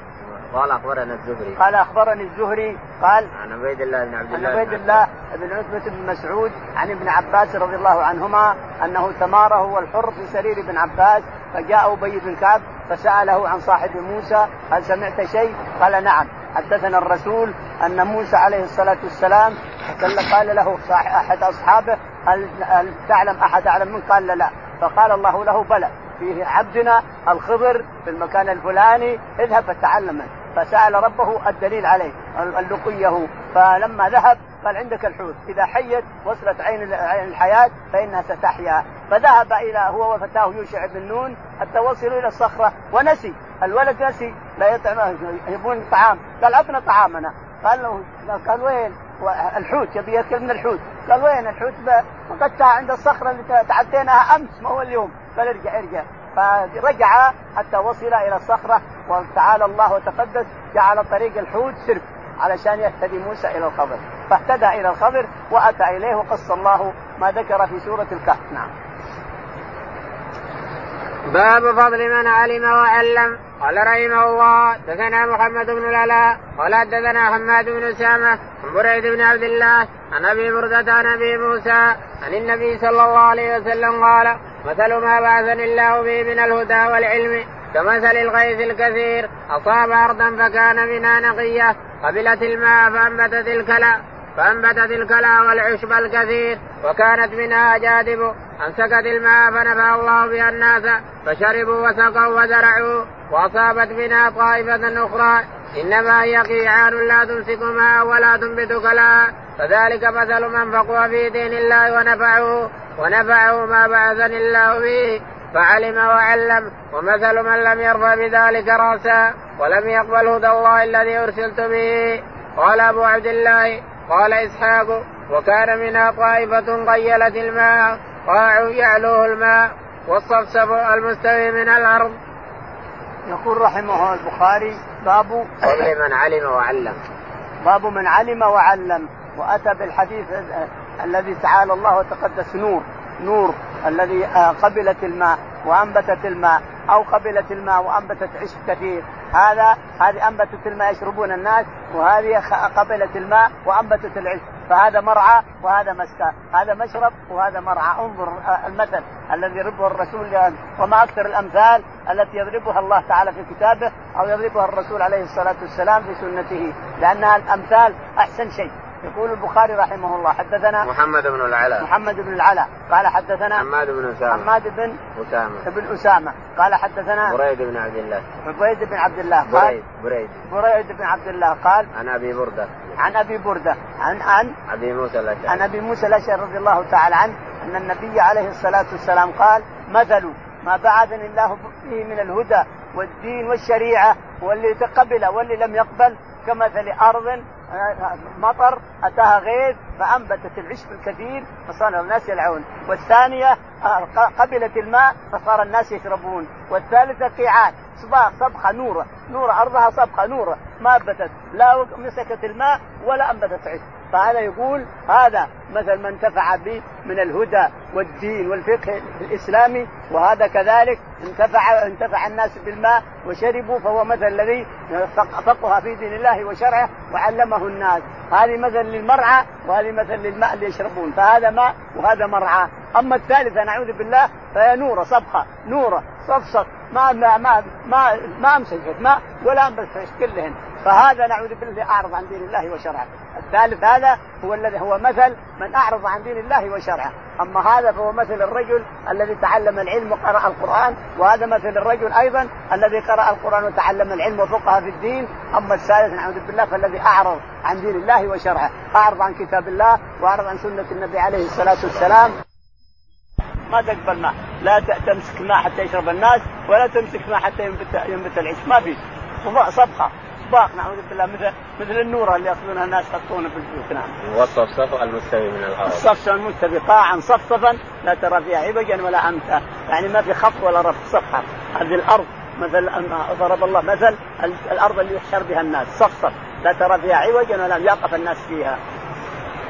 قال 0.53 0.71
أخبرنا 0.71 1.13
الزهري. 1.13 1.55
قال 1.55 1.75
أخبرني 1.75 2.23
الزهري 2.23 2.77
قال 3.01 3.27
عن 3.41 3.51
عبيد 3.51 3.81
الله 3.81 4.05
بن 4.05 4.15
عبد 4.15 4.33
الله 4.33 4.49
عن 4.49 4.55
عبيد 4.55 4.73
الله 4.73 5.07
بن 5.35 5.53
عتبة 5.53 5.89
بن 5.89 6.05
مسعود 6.07 6.51
عن 6.75 6.91
ابن 6.91 7.09
عباس 7.09 7.55
رضي 7.55 7.75
الله 7.75 8.03
عنهما 8.03 8.55
أنه 8.85 9.11
تماره 9.19 9.55
هو 9.55 9.79
الحر 9.79 10.11
في 10.11 10.25
سرير 10.27 10.59
ابن 10.59 10.77
عباس 10.77 11.23
فجاء 11.53 11.93
أبي 11.93 12.19
بن 12.19 12.35
كعب 12.35 12.61
فسأله 12.89 13.49
عن 13.49 13.59
صاحب 13.59 13.97
موسى 13.97 14.47
هل 14.71 14.83
سمعت 14.83 15.21
شيء؟ 15.21 15.55
قال 15.81 16.03
نعم. 16.03 16.27
حدثنا 16.55 16.97
الرسول 16.97 17.53
أن 17.85 18.07
موسى 18.07 18.35
عليه 18.35 18.63
الصلاة 18.63 18.97
والسلام 19.03 19.53
قال 20.31 20.55
له 20.55 20.77
أحد 20.91 21.43
أصحابه 21.43 21.97
هل 22.27 22.47
تعلم 23.09 23.37
أحد 23.37 23.67
أعلم 23.67 23.93
منك؟ 23.93 24.03
قال 24.09 24.27
لا. 24.27 24.49
فقال 24.81 25.11
الله 25.11 25.45
له 25.45 25.63
بلى. 25.63 25.89
فيه 26.19 26.45
عبدنا 26.45 27.01
الخضر 27.29 27.85
في 28.03 28.09
المكان 28.09 28.49
الفلاني 28.49 29.19
اذهب 29.39 29.63
فتعلم 29.63 30.21
فسأل 30.55 30.93
ربه 30.93 31.49
الدليل 31.49 31.85
عليه 31.85 32.11
اللقية. 32.39 33.27
فلما 33.55 34.09
ذهب 34.09 34.37
قال 34.65 34.77
عندك 34.77 35.05
الحوت. 35.05 35.35
إذا 35.49 35.65
حيت 35.65 36.03
وصلت 36.25 36.61
عين 36.61 36.93
الحياة 37.27 37.69
فإنها 37.93 38.21
ستحيا. 38.21 38.83
فذهب 39.11 39.53
إلى 39.53 39.79
هو 39.79 40.15
وفتاه 40.15 40.45
يوشع 40.45 40.85
بن 40.85 41.01
نون 41.01 41.35
حتى 41.59 41.79
وصلوا 41.79 42.19
إلى 42.19 42.27
الصخرة 42.27 42.73
ونسي. 42.93 43.33
الولد 43.63 44.03
نسي 44.03 44.33
لا 44.57 44.75
يطعم 44.75 45.15
يبون 45.47 45.83
طعام. 45.91 46.19
قال 46.43 46.53
اعطنا 46.53 46.79
طعامنا. 46.79 47.33
قال 47.63 47.83
له 47.83 48.03
قال 48.47 48.61
وين؟ 48.61 48.91
الحوت 49.57 49.95
يبي 49.95 50.11
يأكل 50.11 50.39
من 50.39 50.51
الحوت. 50.51 50.79
قال 51.09 51.23
وين 51.23 51.47
الحوت؟ 51.47 51.73
فقدتها 52.29 52.67
عند 52.67 52.91
الصخرة 52.91 53.31
اللي 53.31 53.43
تعديناها 53.67 54.35
أمس 54.35 54.61
ما 54.61 54.69
هو 54.69 54.81
اليوم. 54.81 55.11
قال 55.37 55.47
ارجع 55.47 55.79
ارجع. 55.79 56.03
فرجع 56.35 57.31
حتى 57.55 57.77
وصل 57.77 58.13
إلى 58.13 58.35
الصخرة 58.35 58.81
وتعالى 59.09 59.65
الله 59.65 59.93
وتقدس 59.93 60.45
جعل 60.75 61.05
طريق 61.05 61.37
الحوت 61.37 61.73
سرب 61.87 62.01
علشان 62.39 62.79
يهتدي 62.79 63.17
موسى 63.17 63.47
إلى 63.47 63.67
الخضر 63.67 63.97
فاهتدى 64.29 64.67
إلى 64.67 64.89
الخضر 64.89 65.25
وأتى 65.51 65.83
إليه 65.83 66.15
وقص 66.15 66.51
الله 66.51 66.93
ما 67.19 67.31
ذكر 67.31 67.67
في 67.67 67.79
سورة 67.79 68.07
الكهف. 68.11 68.51
نعم. 68.53 68.69
باب 71.33 71.79
فضل 71.79 72.09
من 72.09 72.27
علم 72.27 72.63
وعلم. 72.63 73.39
قال 73.63 73.77
رحمه 73.77 74.23
الله 74.29 74.77
دثنا 74.87 75.25
محمد 75.25 75.65
بن 75.65 75.89
العلاء 75.89 76.39
قال 76.57 76.89
دثنا 76.89 77.25
حماد 77.33 77.65
بن 77.65 77.83
اسامه 77.83 78.39
عن 78.63 78.73
بريد 78.73 79.05
بن 79.05 79.21
عبد 79.21 79.43
الله 79.43 79.87
عن 80.11 80.25
أبي 80.25 80.51
بردة 80.51 80.93
عن 80.93 81.05
أبي 81.05 81.37
موسى 81.37 81.95
عن 82.23 82.33
النبي 82.33 82.77
صلى 82.77 82.89
الله 82.89 83.19
عليه 83.19 83.57
وسلم 83.57 84.03
قال 84.03 84.35
مثل 84.65 84.93
ما 84.93 85.21
بعثني 85.21 85.63
الله 85.63 86.01
به 86.01 86.23
من 86.23 86.39
الهدى 86.39 86.91
والعلم 86.91 87.45
كمثل 87.73 88.17
الغيث 88.17 88.59
الكثير 88.59 89.29
أصاب 89.49 89.91
أرضا 89.91 90.29
فكان 90.29 90.87
منها 90.87 91.19
نقية 91.19 91.75
قبلت 92.03 92.41
الماء 92.41 92.91
فانبتت 92.91 93.47
الكلى 93.47 93.93
فانبتت 94.37 94.91
الكلى 94.91 95.39
والعشب 95.47 95.91
الكثير 95.91 96.59
وكانت 96.83 97.33
منها 97.33 97.75
اجادب 97.75 98.33
أمسكت 98.65 99.05
الماء 99.05 99.51
فنفع 99.51 99.95
الله 99.95 100.27
بها 100.27 100.49
الناس 100.49 100.83
فشربوا 101.25 101.89
وسقوا 101.89 102.43
وزرعوا. 102.43 103.05
وأصابت 103.33 103.91
منها 103.91 104.29
طائفة 104.29 105.05
أخرى 105.05 105.43
إنما 105.81 106.23
هي 106.23 106.37
قيعان 106.37 107.07
لا 107.07 107.25
تمسك 107.25 107.61
ماء 107.61 108.07
ولا 108.07 108.37
تنبت 108.37 108.73
كلا 108.73 109.27
فذلك 109.57 110.03
مثل 110.03 110.47
من 110.47 110.71
فقه 110.71 111.07
في 111.07 111.29
دين 111.29 111.53
الله 111.53 111.93
ونفعه 111.93 112.69
ونفعه 112.99 113.65
ما 113.65 113.87
بعثني 113.87 114.37
الله 114.37 114.79
به 114.79 115.21
فعلم 115.53 115.97
وعلم 115.97 116.71
ومثل 116.93 117.43
من 117.43 117.63
لم 117.63 117.79
يرفع 117.79 118.15
بذلك 118.15 118.67
رأسا 118.69 119.33
ولم 119.59 119.89
يقبل 119.89 120.27
هدى 120.27 120.47
الله 120.47 120.83
الذي 120.83 121.17
أرسلت 121.17 121.61
به 121.61 122.23
قال 122.57 122.79
أبو 122.79 123.03
عبد 123.03 123.27
الله 123.27 123.81
قال 124.09 124.33
إسحاق 124.33 125.03
وكان 125.31 125.79
منها 125.79 126.11
طائفة 126.11 126.93
قيلت 126.93 127.35
الماء 127.35 127.99
قاع 128.27 128.59
يعلوه 128.59 129.25
الماء 129.25 129.71
والصفصف 130.07 130.71
المستوي 130.71 131.51
من 131.51 131.69
الأرض. 131.69 132.11
يقول 133.27 133.61
رحمه 133.61 134.13
البخاري 134.13 134.77
باب 135.05 135.45
فضل 135.61 135.99
من 136.05 136.13
علم 136.13 136.51
وعلم. 136.51 136.93
باب 137.65 137.85
من 137.85 138.07
علم 138.07 138.41
وعلم 138.41 139.07
وأتى 139.37 139.73
بالحديث 139.73 140.25
الذي 141.03 141.35
تعالى 141.35 141.73
الله 141.73 141.97
وتقدس 141.97 142.55
نور 142.55 142.81
نور 143.21 143.53
الذي 143.85 144.25
قبلت 144.61 145.03
الماء 145.03 145.37
وأنبتت 145.65 146.25
الماء 146.25 146.61
أو 146.89 147.01
قبلت 147.01 147.51
الماء 147.51 147.83
وأنبتت 147.83 148.29
عشب 148.41 148.57
كثير. 148.67 149.03
هذا 149.33 149.77
هذه 149.99 150.27
أنبتت 150.27 150.67
الماء 150.67 150.91
يشربون 150.91 151.31
الناس 151.31 151.65
وهذه 151.93 152.37
قبلت 152.75 153.15
الماء 153.15 153.51
وأنبتت 153.65 154.17
العشب 154.17 154.41
فهذا 154.69 155.01
مرعى 155.01 155.43
وهذا 155.63 155.93
مسكى. 155.93 156.31
هذا 156.53 156.73
مشرب 156.73 157.13
وهذا 157.29 157.59
مرعى. 157.59 158.05
انظر 158.05 158.33
المثل 158.67 159.03
الذي 159.33 159.59
يضربه 159.59 159.87
الرسول 159.87 160.53
وما 160.79 161.03
أكثر 161.03 161.25
الأمثال 161.25 161.83
التي 162.11 162.37
يضربها 162.37 162.79
الله 162.79 163.03
تعالى 163.07 163.31
في 163.31 163.43
كتابه 163.55 163.91
أو 164.19 164.27
يضربها 164.27 164.65
الرسول 164.65 165.01
عليه 165.01 165.23
الصلاة 165.23 165.55
والسلام 165.61 166.03
في 166.03 166.15
سنته. 166.15 166.73
لأنها 166.99 167.35
الأمثال 167.35 167.93
أحسن 168.17 168.49
شيء. 168.49 168.71
يقول 169.03 169.31
البخاري 169.31 169.73
رحمه 169.75 170.15
الله 170.15 170.33
حدثنا 170.33 170.85
محمد 170.85 171.27
بن 171.27 171.41
العلاء. 171.41 171.83
محمد 171.83 172.15
بن 172.15 172.33
العلاء. 172.33 172.67
قال 172.91 173.07
حدثنا 173.07 173.59
حماد 173.59 173.89
بن 173.89 174.11
أسامة. 174.11 174.43
حماد 174.43 174.63
بن 174.63 174.95
أسامة. 175.21 175.69
بن 175.69 175.93
أسامة. 175.93 176.33
قال 176.57 176.75
حدثنا 176.75 177.31
بريد 177.31 177.61
بن 177.61 177.77
عبد 177.77 177.95
الله. 177.95 178.21
بريد 178.59 178.83
بن 178.89 178.95
عبد 178.95 179.19
الله. 179.19 179.37
قال 179.37 179.51
بريد 179.51 179.83
بريد. 180.03 180.29
بريد 180.51 180.97
بن 180.97 181.03
عبد 181.03 181.27
الله. 181.27 181.53
قال 181.63 181.87
عن 181.97 182.09
أبي 182.09 182.33
بردة. 182.33 182.67
عن 182.97 183.15
أبي 183.15 183.37
بردة. 183.37 183.75
عن 183.99 184.21
عن 184.21 184.53
أبي 184.71 184.93
موسى 184.93 185.19
الأشعري. 185.19 185.47
عن 185.47 185.61
أبي 185.61 185.81
موسى 185.81 186.07
الأشعري 186.07 186.41
رضي 186.41 186.57
الله 186.57 186.83
تعالى 186.91 187.15
عنه 187.15 187.33
أن 187.63 187.75
النبي 187.75 188.19
عليه 188.19 188.49
الصلاة 188.49 188.85
والسلام 188.91 189.31
قال 189.31 189.63
مثل 189.89 190.33
ما 190.65 190.77
بعثني 190.77 191.25
الله 191.25 191.57
به 191.83 192.03
من 192.03 192.19
الهدى 192.19 192.63
والدين 192.95 193.49
والشريعة 193.49 194.15
واللي 194.41 194.73
تقبل 194.73 195.25
واللي 195.25 195.55
لم 195.55 195.75
يقبل 195.75 196.15
كمثل 196.47 196.91
أرض 197.01 197.43
مطر 198.39 198.79
أتاها 199.03 199.39
غيث 199.39 199.75
فأنبتت 199.99 200.57
العشب 200.57 200.91
الكثير 200.91 201.43
فصار 201.67 201.99
الناس 201.99 202.29
يلعون. 202.29 202.65
والثانية 202.89 203.57
قبلت 204.39 204.77
الماء 204.77 205.15
فصار 205.31 205.61
الناس 205.61 205.91
يشربون. 205.91 206.47
والثالثة 206.71 207.27
قيعان 207.27 207.73
صباغ 207.95 208.31
صبخه 208.39 208.71
نورة. 208.71 209.05
نورة 209.29 209.61
أرضها 209.61 209.89
صبخه 209.89 210.25
نورة. 210.25 210.57
ما 210.81 210.95
أنبتت. 210.95 211.31
لا 211.53 211.85
مسكت 211.97 212.43
الماء 212.43 212.79
ولا 213.05 213.31
أنبتت 213.31 213.67
عشب. 213.67 213.92
فهذا 214.13 214.39
يقول 214.39 214.85
هذا 215.09 215.47
مثل 215.73 215.97
من 215.97 216.05
انتفع 216.05 216.55
به 216.55 216.81
من 217.05 217.19
الهدى 217.19 217.67
والدين 217.93 218.49
والفقه 218.49 219.01
الإسلامي 219.21 219.87
وهذا 220.11 220.47
كذلك 220.47 220.99
انتفع 221.23 221.85
انتفع 221.85 222.27
الناس 222.27 222.57
بالماء 222.65 223.03
وشربوا 223.27 223.79
فهو 223.79 224.03
مثل 224.03 224.27
الذي 224.27 224.65
فقه 225.45 225.79
في 225.79 225.95
دين 225.95 226.13
الله 226.13 226.45
وشرعه 226.45 226.89
وعلمه 227.13 227.67
الناس. 227.67 228.01
هذه 228.31 228.57
مثل 228.57 228.81
للمرعى 228.81 229.45
وهذه 229.67 229.91
مثل 229.91 230.13
للماء 230.13 230.53
اللي 230.53 230.65
يشربون 230.65 231.11
فهذا 231.11 231.49
ماء 231.49 231.75
وهذا 231.95 232.27
مرعى. 232.27 232.67
أما 232.95 233.15
الثالثة 233.15 233.63
نعوذ 233.63 233.91
بالله 233.91 234.29
فهي 234.55 234.75
نورة 234.75 235.03
صبخه 235.03 235.45
نورة 235.67 236.03
صفصف 236.27 236.67
ما 236.93 237.11
ما 237.11 237.37
ما 237.37 237.63
ما, 237.85 238.17
ما 238.41 238.57
أمسكت 238.57 238.95
ماء 238.99 239.21
ولا 239.45 239.67
أنبتت 239.67 240.07
كلهن؟ 240.19 240.53
فهذا 240.85 241.27
نعوذ 241.27 241.55
بالله 241.55 241.83
أعرض 241.83 242.13
عن 242.13 242.27
دين 242.27 242.41
الله 242.43 242.69
وشرعه. 242.69 243.07
الثالث 243.37 243.83
هذا 243.83 244.17
هو 244.43 244.53
الذي 244.53 244.79
هو 244.79 244.97
مثل 244.97 245.35
من 245.59 245.75
أعرض 245.75 246.05
عن 246.05 246.23
دين 246.23 246.37
الله 246.37 246.69
وشرعه، 246.69 247.11
أما 247.41 247.67
هذا 247.67 247.91
فهو 247.91 248.11
مثل 248.11 248.33
الرجل 248.33 248.85
الذي 249.09 249.35
تعلم 249.35 249.79
العلم 249.79 250.11
وقرأ 250.11 250.47
القرآن، 250.47 250.95
وهذا 251.17 251.45
مثل 251.45 251.67
الرجل 251.67 252.13
أيضا 252.13 252.49
الذي 252.73 252.99
قرأ 252.99 253.29
القرآن 253.29 253.63
وتعلم 253.63 254.13
العلم 254.13 254.39
وفقه 254.39 254.79
في 254.79 254.89
الدين، 254.89 255.27
أما 255.57 255.75
الثالث 255.75 256.13
نعوذ 256.13 256.39
بالله 256.47 256.65
فالذي 256.65 256.99
أعرض 256.99 257.39
عن 257.63 257.81
دين 257.81 257.95
الله 257.95 258.27
وشرعه، 258.27 258.69
أعرض 258.95 259.21
عن 259.21 259.33
كتاب 259.33 259.67
الله 259.67 259.99
وأعرض 260.21 260.45
عن 260.45 260.57
سنة 260.57 260.85
النبي 260.91 261.19
عليه 261.19 261.45
الصلاة 261.45 261.77
والسلام. 261.83 262.31
ما 263.71 263.81
تقبل 263.81 264.21
ماء، 264.21 264.33
لا 264.61 264.79
تمسك 264.79 265.41
ماء 265.41 265.57
حتى 265.57 265.81
يشرب 265.81 266.09
الناس، 266.09 266.41
ولا 266.69 266.87
تمسك 266.87 267.29
ماء 267.29 267.39
حتى 267.39 267.65
ينبت 267.65 267.93
ينبت 268.07 268.37
العيش، 268.37 268.57
ما 268.67 268.79
في. 268.79 268.95
صبغه 269.71 270.11
اطباق 270.53 270.75
نعوذ 270.75 270.97
بالله 271.09 271.25
مثل 271.25 271.51
مثل 271.79 271.99
النورة 271.99 272.35
اللي 272.35 272.49
يأخذونها 272.49 272.83
الناس 272.85 273.05
يحطونها 273.09 273.49
في 273.49 273.55
البيوت 273.55 273.91
نعم. 273.91 274.37
والصفصف 274.37 275.01
المستوي 275.01 275.49
من 275.49 275.63
الأرض. 275.63 275.87
الصفصف 275.87 276.29
المستوي 276.29 276.77
قاعا 276.77 277.19
صفصفا 277.19 277.77
لا 278.05 278.13
ترى 278.13 278.43
فيها 278.43 278.57
عوجا 278.57 279.03
ولا 279.03 279.29
أمتا، 279.29 279.61
يعني 279.89 280.07
ما 280.07 280.21
في 280.21 280.33
خط 280.33 280.53
ولا 280.63 280.81
رفع 280.81 281.05
صفحة، 281.05 281.43
هذه 281.79 281.95
الأرض 281.95 282.25
مثل 282.59 282.89
ضرب 283.39 283.63
الله 283.63 283.81
مثل 283.81 284.15
الأرض 284.71 284.99
اللي 284.99 285.15
يحشر 285.15 285.43
بها 285.43 285.61
الناس. 285.61 285.87
صفصف. 285.87 286.31
لا 286.63 286.73
ترى 286.73 287.01
فيها 287.01 287.15
عوجا 287.15 287.63
ولا 287.63 287.77
يقف 287.77 288.13
الناس 288.13 288.37
فيها. 288.47 288.77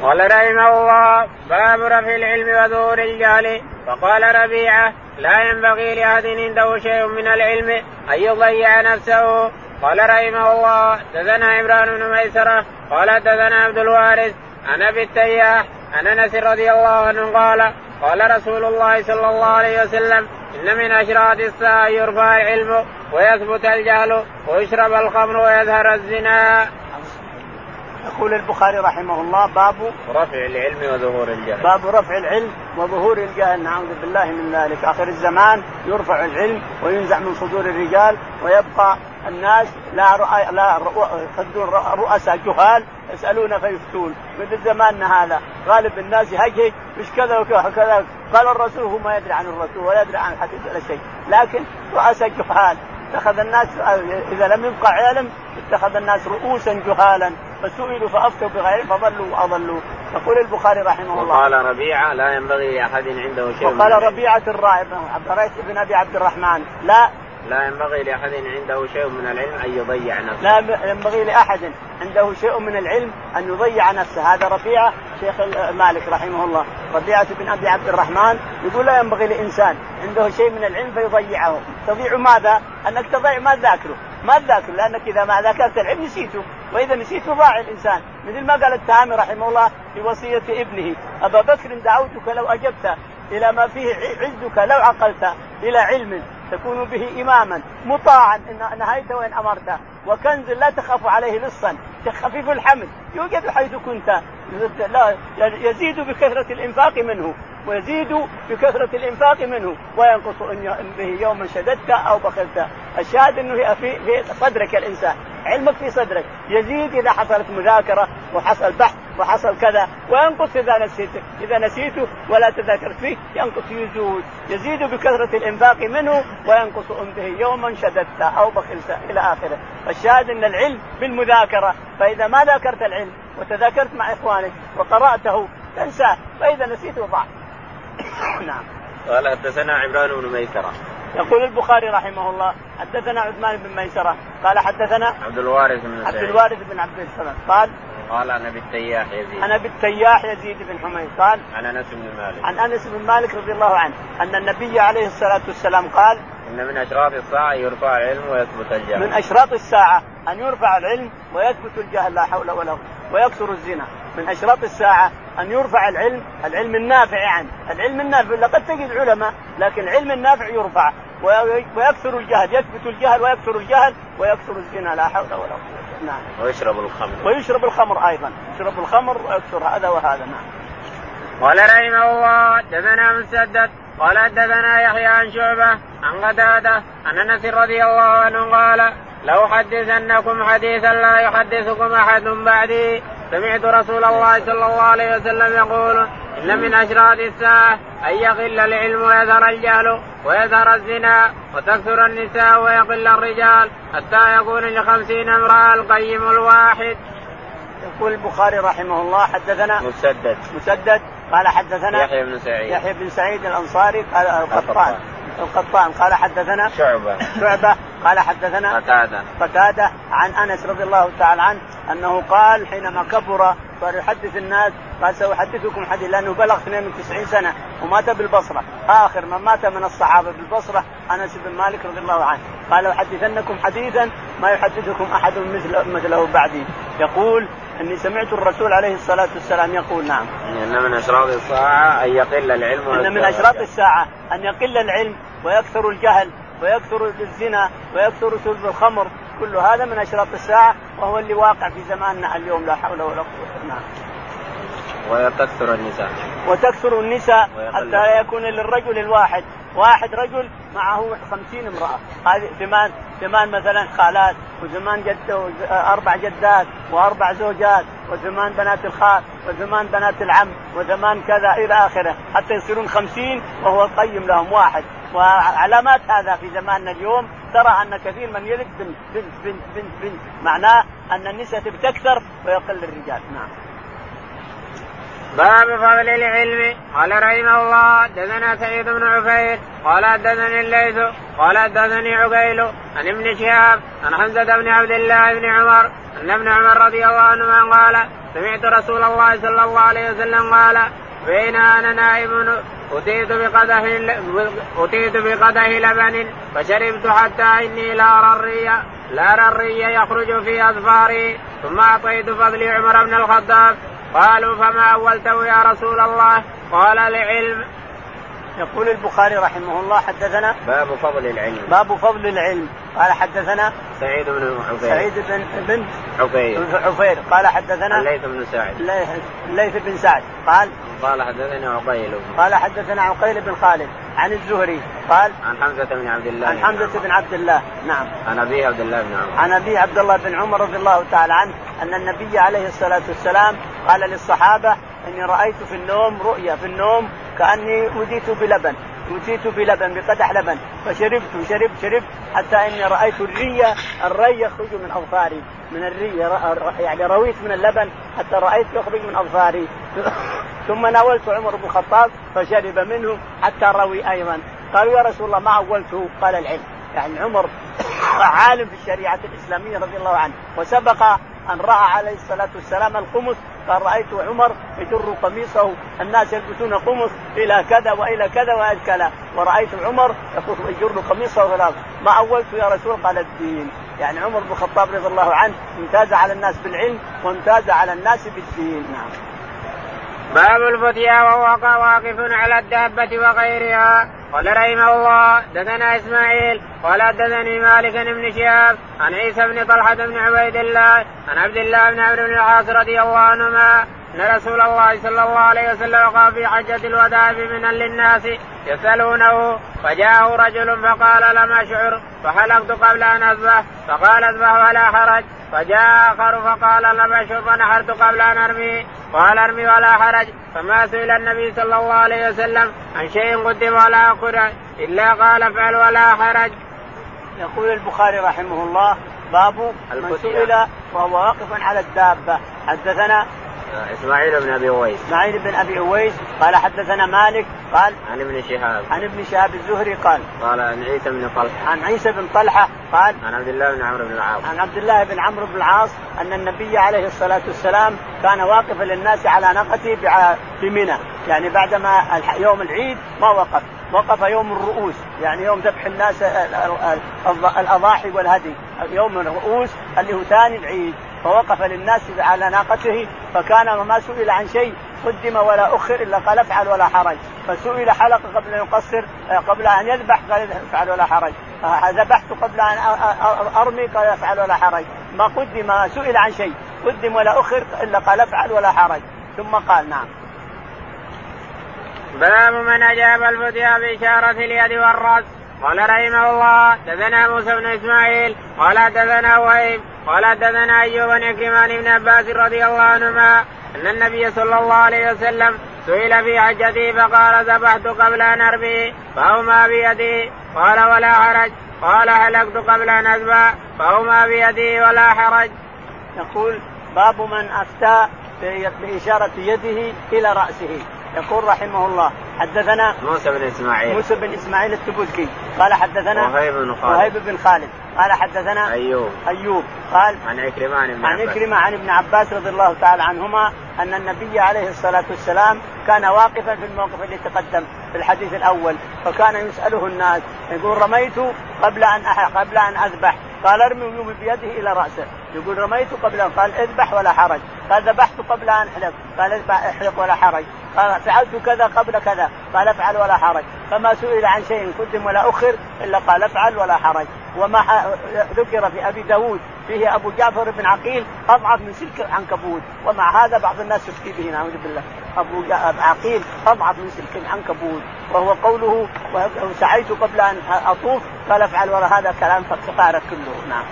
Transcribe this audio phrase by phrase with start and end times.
[0.02, 3.62] قال رحمه الله باب رفع العلم وظهور الجهل.
[3.88, 7.69] فقال ربيعة لا ينبغي لأحد عنده شيء من العلم
[8.10, 9.52] أن يضيع نفسه.
[9.84, 14.34] قال رحمه الله دثنا عمران بن ميسرة قال دثنا عبد الوارث
[14.67, 19.84] عن أبي التياح عن أنس رضي الله عنه قال قال رسول الله صلى الله عليه
[19.84, 26.67] وسلم إن من أشراط الساعة يرفع العلم ويثبت الجهل ويشرب الخمر ويظهر الزنا.
[28.05, 29.75] يقول البخاري رحمه الله باب
[30.09, 31.63] رفع العلم وظهور الجهل.
[31.63, 33.63] باب رفع العلم وظهور الجهل.
[33.63, 34.83] نعوذ بالله من ذلك.
[34.83, 40.79] آخر الزمان يرفع العلم وينزع من صدور الرجال ويبقى الناس لا رؤى لا
[41.37, 44.15] يصدون رؤساء جهال يسألون فيفتون.
[44.39, 48.05] مثل زماننا هذا غالب الناس يهجج مش كذا وكذا.
[48.33, 50.99] قال الرسول هو ما يدري عن الرسول ولا يدري عن الحديث ولا شيء.
[51.29, 51.63] لكن
[51.93, 52.77] رؤساء جهال
[53.13, 53.67] اتخذ الناس
[54.31, 55.29] إذا لم يبقى علم
[55.67, 57.31] اتخذ الناس رؤوسا جهالا.
[57.63, 59.82] فسئلوا فأفتوا بغير فضلوا وأضلوا.
[60.13, 61.23] يقول البخاري رحمه الله.
[61.23, 64.88] وقال ربيعة لا ينبغي لأحد عنده شيء وقال ربيعة الرائب
[65.67, 67.10] بن أبي عبد الرحمن لا
[67.49, 70.41] لا ينبغي لأحد عنده شيء من العلم أن يضيع نفسه.
[70.41, 75.39] لا ينبغي لأحد عنده شيء من العلم أن يضيع نفسه، هذا ربيعه شيخ
[75.71, 80.63] مالك رحمه الله، ربيعه بن أبي عبد الرحمن يقول لا ينبغي لإنسان عنده شيء من
[80.63, 86.03] العلم فيضيعه، تضيع ماذا؟ أنك تضيع ما تذاكره، ما تذاكره لأنك إذا ما ذاكرت العلم
[86.03, 91.41] نسيته، وإذا نسيته ضاع الإنسان، مثل ما قال التهامي رحمه الله في وصية ابنه، أبا
[91.41, 92.97] بكر دعوتك لو أجبت
[93.32, 99.34] إلى ما فيه عزك لو عقلت إلى علم تكون به إماما مطاعا إن نهيت وإن
[99.34, 99.79] أمرت.
[100.08, 101.77] وكنز لا تخاف عليه لصا
[102.23, 102.88] خفيف الحمل.
[103.15, 104.21] يوجد حيث كنت.
[104.89, 107.34] لا يزيد بكثرة الإنفاق منه
[107.67, 108.13] ويزيد
[108.49, 110.36] بكثرة الإنفاق منه وينقص
[110.97, 112.67] به يوما شددت أو بخلت.
[112.99, 116.25] الشاهد أنه في, في صدرك الإنسان علمك في صدرك.
[116.49, 122.95] يزيد إذا حصلت مذاكرة وحصل بحث وحصل كذا وينقص إذا نسيته إذا نسيته ولا تذاكرت
[122.99, 129.58] فيه ينقص يزود يزيد بكثرة الإنفاق منه وينقص به يوما شددت أو بخلت إلى آخره.
[129.89, 137.06] الشاهد أن العلم بالمذاكرة فإذا ما ذاكرت العلم وتذاكرت مع إخوانك وقرأته تنساه فإذا نسيته
[137.06, 137.26] ضاع
[138.47, 138.63] نعم.
[139.10, 140.71] قال حدثنا عمران بن ميسرة.
[141.15, 146.58] يقول البخاري رحمه الله حدثنا عثمان بن ميسرة قال حدثنا عبد الوارث بن عبد الوارث
[146.71, 147.69] بن عبد السلام قال
[148.10, 149.43] قال عن ابي التياح يزيد.
[149.43, 151.10] عن ابي التياح يزيد بن حميد.
[151.19, 152.45] قال عن أنس بن مالك.
[152.45, 156.77] عن أنس بن مالك رضي الله عنه أن النبي عليه الصلاة والسلام قال إن من
[156.77, 158.99] أشراط الساعة يرفع العلم ويثبت الجهل.
[158.99, 162.79] من أشراط الساعة أن يرفع العلم ويثبت الجهل لا حول ولا قوة.
[163.13, 163.85] ويكثر الزنا.
[164.17, 169.81] من أشراط الساعة أن يرفع العلم العلم النافع يعني العلم النافع لقد تجد علماء لكن
[169.81, 170.93] العلم النافع يرفع.
[171.24, 176.21] ويكثر الجهل يثبت الجهل ويكثر الجهل ويكثر الزنا لا حول ولا قوة نعم.
[176.42, 177.15] ويشرب الخمر.
[177.26, 178.32] ويشرب الخمر أيضا.
[178.56, 180.63] يشرب الخمر ويكثر هذا وهذا نعم.
[181.42, 183.69] قال رحمه الله دثنا مسدد
[184.00, 188.94] قال حدثنا يحيى عن شعبة عن قتادة عن أنس رضي الله عنه قال
[189.24, 196.08] لو حدثنكم حديثا لا يحدثكم أحد بعدي سمعت رسول الله صلى الله عليه وسلم يقول
[196.38, 203.69] إن من اشراط الساعة أن يقل العلم ويظهر الجهل ويظهر الزنا وتكثر النساء ويقل الرجال
[203.94, 206.98] حتى يكون لخمسين امراه القيم الواحد.
[207.84, 210.38] يقول البخاري رحمه الله حدثنا مسدد.
[210.56, 212.71] مسدد قال حدثنا يحيى بن سعيد.
[212.71, 214.96] يحيى بن سعيد الأنصاري قال القطان.
[215.40, 215.92] القطان.
[215.92, 217.17] قال حدثنا شعبة.
[217.40, 217.75] شعبة.
[218.06, 219.21] قال حدثنا قتادة.
[219.39, 221.60] قتادة عن أنس رضي الله تعالى عنه
[221.91, 228.10] أنه قال حينما كبر صار يحدث الناس قال سأحدثكم حديث لأنه بلغ 92 سنة ومات
[228.10, 228.63] بالبصرة.
[228.89, 232.41] آخر من مات من الصحابة بالبصرة أنس بن مالك رضي الله عنه.
[232.71, 234.10] قال أحدثنكم حديثا
[234.41, 236.63] ما يحدثكم أحد مثل مثله بعدي.
[236.99, 237.47] يقول
[237.81, 240.25] إني سمعت الرسول عليه الصلاة والسلام يقول نعم.
[240.47, 245.89] إن من أشراط الساعة أن يقل العلم إن من أشراط الساعة أن يقل العلم ويكثر
[245.89, 246.29] الجهل
[246.63, 249.07] ويكثر الزنا ويكثر شرب الخمر
[249.39, 253.67] كل هذا من أشراط الساعة وهو اللي واقع في زماننا اليوم لا حول ولا قوة
[253.67, 253.81] نعم
[255.10, 256.10] وتكثر النساء.
[256.47, 259.43] وتكثر النساء حتى لا يكون للرجل الواحد.
[259.75, 261.99] واحد رجل معه خمسين امرأة.
[262.25, 262.91] هذه زمان
[263.21, 270.49] زمان مثلا خالات وزمان جد أربع جدات وأربع زوجات وزمان بنات الخال وزمان بنات العم
[270.75, 272.15] وزمان كذا إلى آخره.
[272.35, 274.83] حتى يصيرون خمسين وهو القيم لهم واحد.
[275.13, 280.43] وعلامات هذا في زماننا اليوم ترى أن كثير من يلد بنت بنت بنت بنت, بنت.
[280.43, 283.21] معناه أن النساء تكثر ويقل الرجال.
[283.33, 283.49] نعم.
[285.38, 286.75] باب فضل العلم.
[286.96, 290.98] قال رحمه الله دثنا سعيد بن عفير قال دثني الليث
[291.38, 292.60] قال دثني عقيل
[292.98, 297.19] عن ابن شهاب عن حمزة بن عبد الله بن عمر أن ابن عمر رضي الله
[297.19, 300.77] عنهما قال سمعت رسول الله صلى الله عليه وسلم قال
[301.25, 302.60] بين أنا نائم
[302.92, 303.84] أتيت بقدح
[304.77, 308.65] أتيت بقدح لبن فشربت حتى إني لا ارى الري
[309.12, 313.75] لا ارى الري يخرج في أظفاري ثم أعطيت فضلي عمر بن الخطاب.
[314.13, 317.65] قالوا فما أولته يا رسول الله؟ قال العلم.
[318.57, 321.61] يقول البخاري رحمه الله حدثنا باب فضل العلم.
[321.69, 322.69] باب فضل العلم.
[322.97, 325.85] قال حدثنا سعيد بن عفير سعيد بن بن
[326.19, 328.75] عفير عفير قال حدثنا الليث بن سعد.
[329.49, 330.23] الليث بن سعد.
[330.47, 330.69] قال
[331.01, 332.19] قال حدثنا عقيل.
[332.37, 334.81] قال حدثنا عقيل بن خالد عن الزهري.
[335.09, 336.47] قال عن حمزة بن عبد الله.
[336.47, 337.61] عن حمزة بن عبد الله.
[337.87, 338.07] نعم.
[338.27, 339.39] عن أبي عبد الله بن عمر.
[339.39, 343.55] عن أبي عبد الله بن عمر رضي الله تعالى عنه أن النبي عليه الصلاة والسلام
[343.88, 344.75] قال للصحابة
[345.08, 347.10] إني رأيت في النوم رؤيا في النوم
[347.40, 348.75] كأني أوديت بلبن
[349.12, 352.04] أوتيت بلبن بقدح لبن فشربت شربت شربت
[352.36, 353.73] حتى إني رأيت الري
[354.06, 355.42] الري يخرج من أظفاري
[355.73, 356.17] من الري
[356.79, 359.67] يعني رويت من اللبن حتى رأيت يخرج من أظفاري.
[360.67, 364.40] ثم ناولت عمر بن الخطاب فشرب منه حتى روي أيضا.
[364.73, 366.63] قالوا يا رسول الله ما أولته؟ قال العلم.
[366.96, 367.50] يعني عمر
[368.40, 371.04] عالم في الشريعة الإسلامية رضي الله عنه وسبق
[371.50, 373.36] أن رأى عليه الصلاة والسلام القمص
[373.67, 379.11] قال رايت عمر يجر قميصه الناس يلبسون قمص إلى كذا وإلى كذا وإلى كذا.
[379.35, 380.15] ورأيت عمر
[380.69, 383.71] يجر قميصه الأرض ما أولت يا رسول قال الدين.
[383.99, 388.85] يعني عمر بن الخطاب رضي الله عنه امتاز على الناس بالعلم وامتاز على الناس بالدين.
[388.91, 389.09] نعم.
[390.35, 394.23] باب الفتيا وهو واقف على الدابة وغيرها.
[394.34, 400.17] قال رحمه الله دثنا إسماعيل قال دثني مالك بن شهاب عن عيسى بن طلحة بن
[400.17, 404.99] عبيد الله عن عبد الله بن عمرو بن العاص رضي الله عنهما أن رسول الله
[405.01, 408.27] صلى الله عليه وسلم قال في حجة الوداع بمنى للناس
[408.65, 416.13] يسألونه فجاءه رجل فقال لم أشعر فحلقت قبل أن أذبح فقال أذبح ولا حرج فجاء
[416.13, 421.51] آخر فقال لم أشعر فنحرت قبل أن أرمي قال أرمي ولا حرج فما سئل النبي
[421.51, 426.51] صلى الله عليه وسلم عن شيء قدم ولا أخر إلا قال افعل ولا حرج.
[427.39, 428.97] يقول البخاري رحمه الله
[429.31, 433.25] باب من سئل وهو واقف على الدابة حدثنا
[433.74, 435.00] إسماعيل بن أبي أويس.
[435.06, 438.84] إسماعيل بن أبي أويس قال حدثنا مالك قال عن ابن شهاب.
[438.90, 441.67] عن ابن شهاب الزهري قال قال عن عيسى بن طلحة.
[441.67, 444.46] عن عيسى بن طلحة قال عن عبد الله بن عمرو بن العاص.
[444.46, 445.90] عن عبد الله بن عمرو بن العاص
[446.21, 449.98] أن النبي عليه الصلاة والسلام كان واقفا للناس على ناقته
[450.62, 450.98] بمنى
[451.28, 453.63] يعني بعدما يوم العيد ما وقف.
[453.94, 454.96] وقف يوم الرؤوس.
[455.21, 456.24] يعني يوم ذبح الناس
[457.58, 458.54] الأضاحي والهدي.
[458.92, 460.94] يوم الرؤوس اللي هو ثاني العيد.
[461.24, 464.74] فوقف للناس على ناقته فكان ما سئل عن شيء
[465.06, 467.17] قدم ولا أخر إلا قال افعل ولا حرج.
[467.48, 469.06] فسئل حلق قبل أن يقصر
[469.48, 471.34] قبل أن يذبح قال افعل ولا حرج.
[471.94, 472.78] ذبحت قبل أن
[473.56, 474.86] أرمي قال افعل ولا حرج.
[475.17, 476.54] ما قدم سئل عن شيء
[476.86, 479.02] قدم ولا أخر إلا قال افعل ولا حرج.
[479.38, 480.06] ثم قال نعم.
[482.19, 485.24] باب من أجاب الفتيا بإشارة اليد والرأس.
[485.63, 491.81] قال رحمه الله دثنا موسى بن إسماعيل قال دثنا وهيب قال دثنا أيوب بن كرمان
[491.81, 493.43] بن عباس رضي الله عنهما
[493.75, 499.67] أن النبي صلى الله عليه وسلم سئل في حجتي فقال ذبحت قبل أن أرمي فاومى
[499.67, 500.31] بيدي.
[500.56, 501.51] قال ولا حرج.
[501.81, 505.51] قال هلكت قبل أن أذبح فاومى بيدي ولا حرج.
[506.17, 506.60] يقول
[506.95, 508.08] باب من أفتى
[508.81, 510.79] بإشارة يده إلى رأسه.
[511.15, 513.95] يقول رحمه الله حدثنا موسى بن إسماعيل.
[513.95, 515.27] موسى بن إسماعيل التبوذكي
[515.60, 516.95] قال حدثنا وهيب بن خالد.
[516.95, 517.69] وهيب بن خالد.
[517.98, 519.10] قال حدثنا أيوب.
[519.27, 519.63] أيوب.
[519.94, 523.94] قال عن عكرمة عن ابن عن عكرمة عن ابن عباس رضي الله تعالى عنهما أن
[523.94, 528.75] النبي عليه الصلاة والسلام كان واقفا في الموقف اللي تقدم في الحديث الأول
[529.06, 530.21] فكان يسأله الناس
[530.52, 531.19] يقول رميت
[531.62, 535.06] قبل أن قبل أن أذبح؟ قال ارمي ويومي بيده إلى رأسه.
[535.35, 537.39] يقول رميت قبل ان قال اذبح ولا حرج.
[537.69, 538.94] قال ذبحت قبل أن أحلق.
[539.17, 540.44] قال اذبح احلق ولا حرج.
[540.77, 542.29] قال فعلت كذا قبل كذا.
[542.54, 543.44] قال افعل ولا حرج.
[543.71, 547.08] فما سئل عن شيء قدم ولا أخر إلا قال افعل ولا حرج.
[547.38, 547.96] وما
[548.36, 552.62] ذكر في أبي داود فيه أبو جعفر بن عقيل أضعف من سلك العنكبوت.
[552.86, 554.84] ومع هذا بعض الناس يفتي به نعوذ بالله.
[555.17, 555.44] أبو
[555.81, 557.81] عقيل أضعف من سلك العنكبوت.
[558.13, 558.88] وهو قوله
[559.60, 563.48] سعيت قبل أن أطوف قال افعل ولا هذا كلام فقارك كله.
[563.50, 563.63] نعم.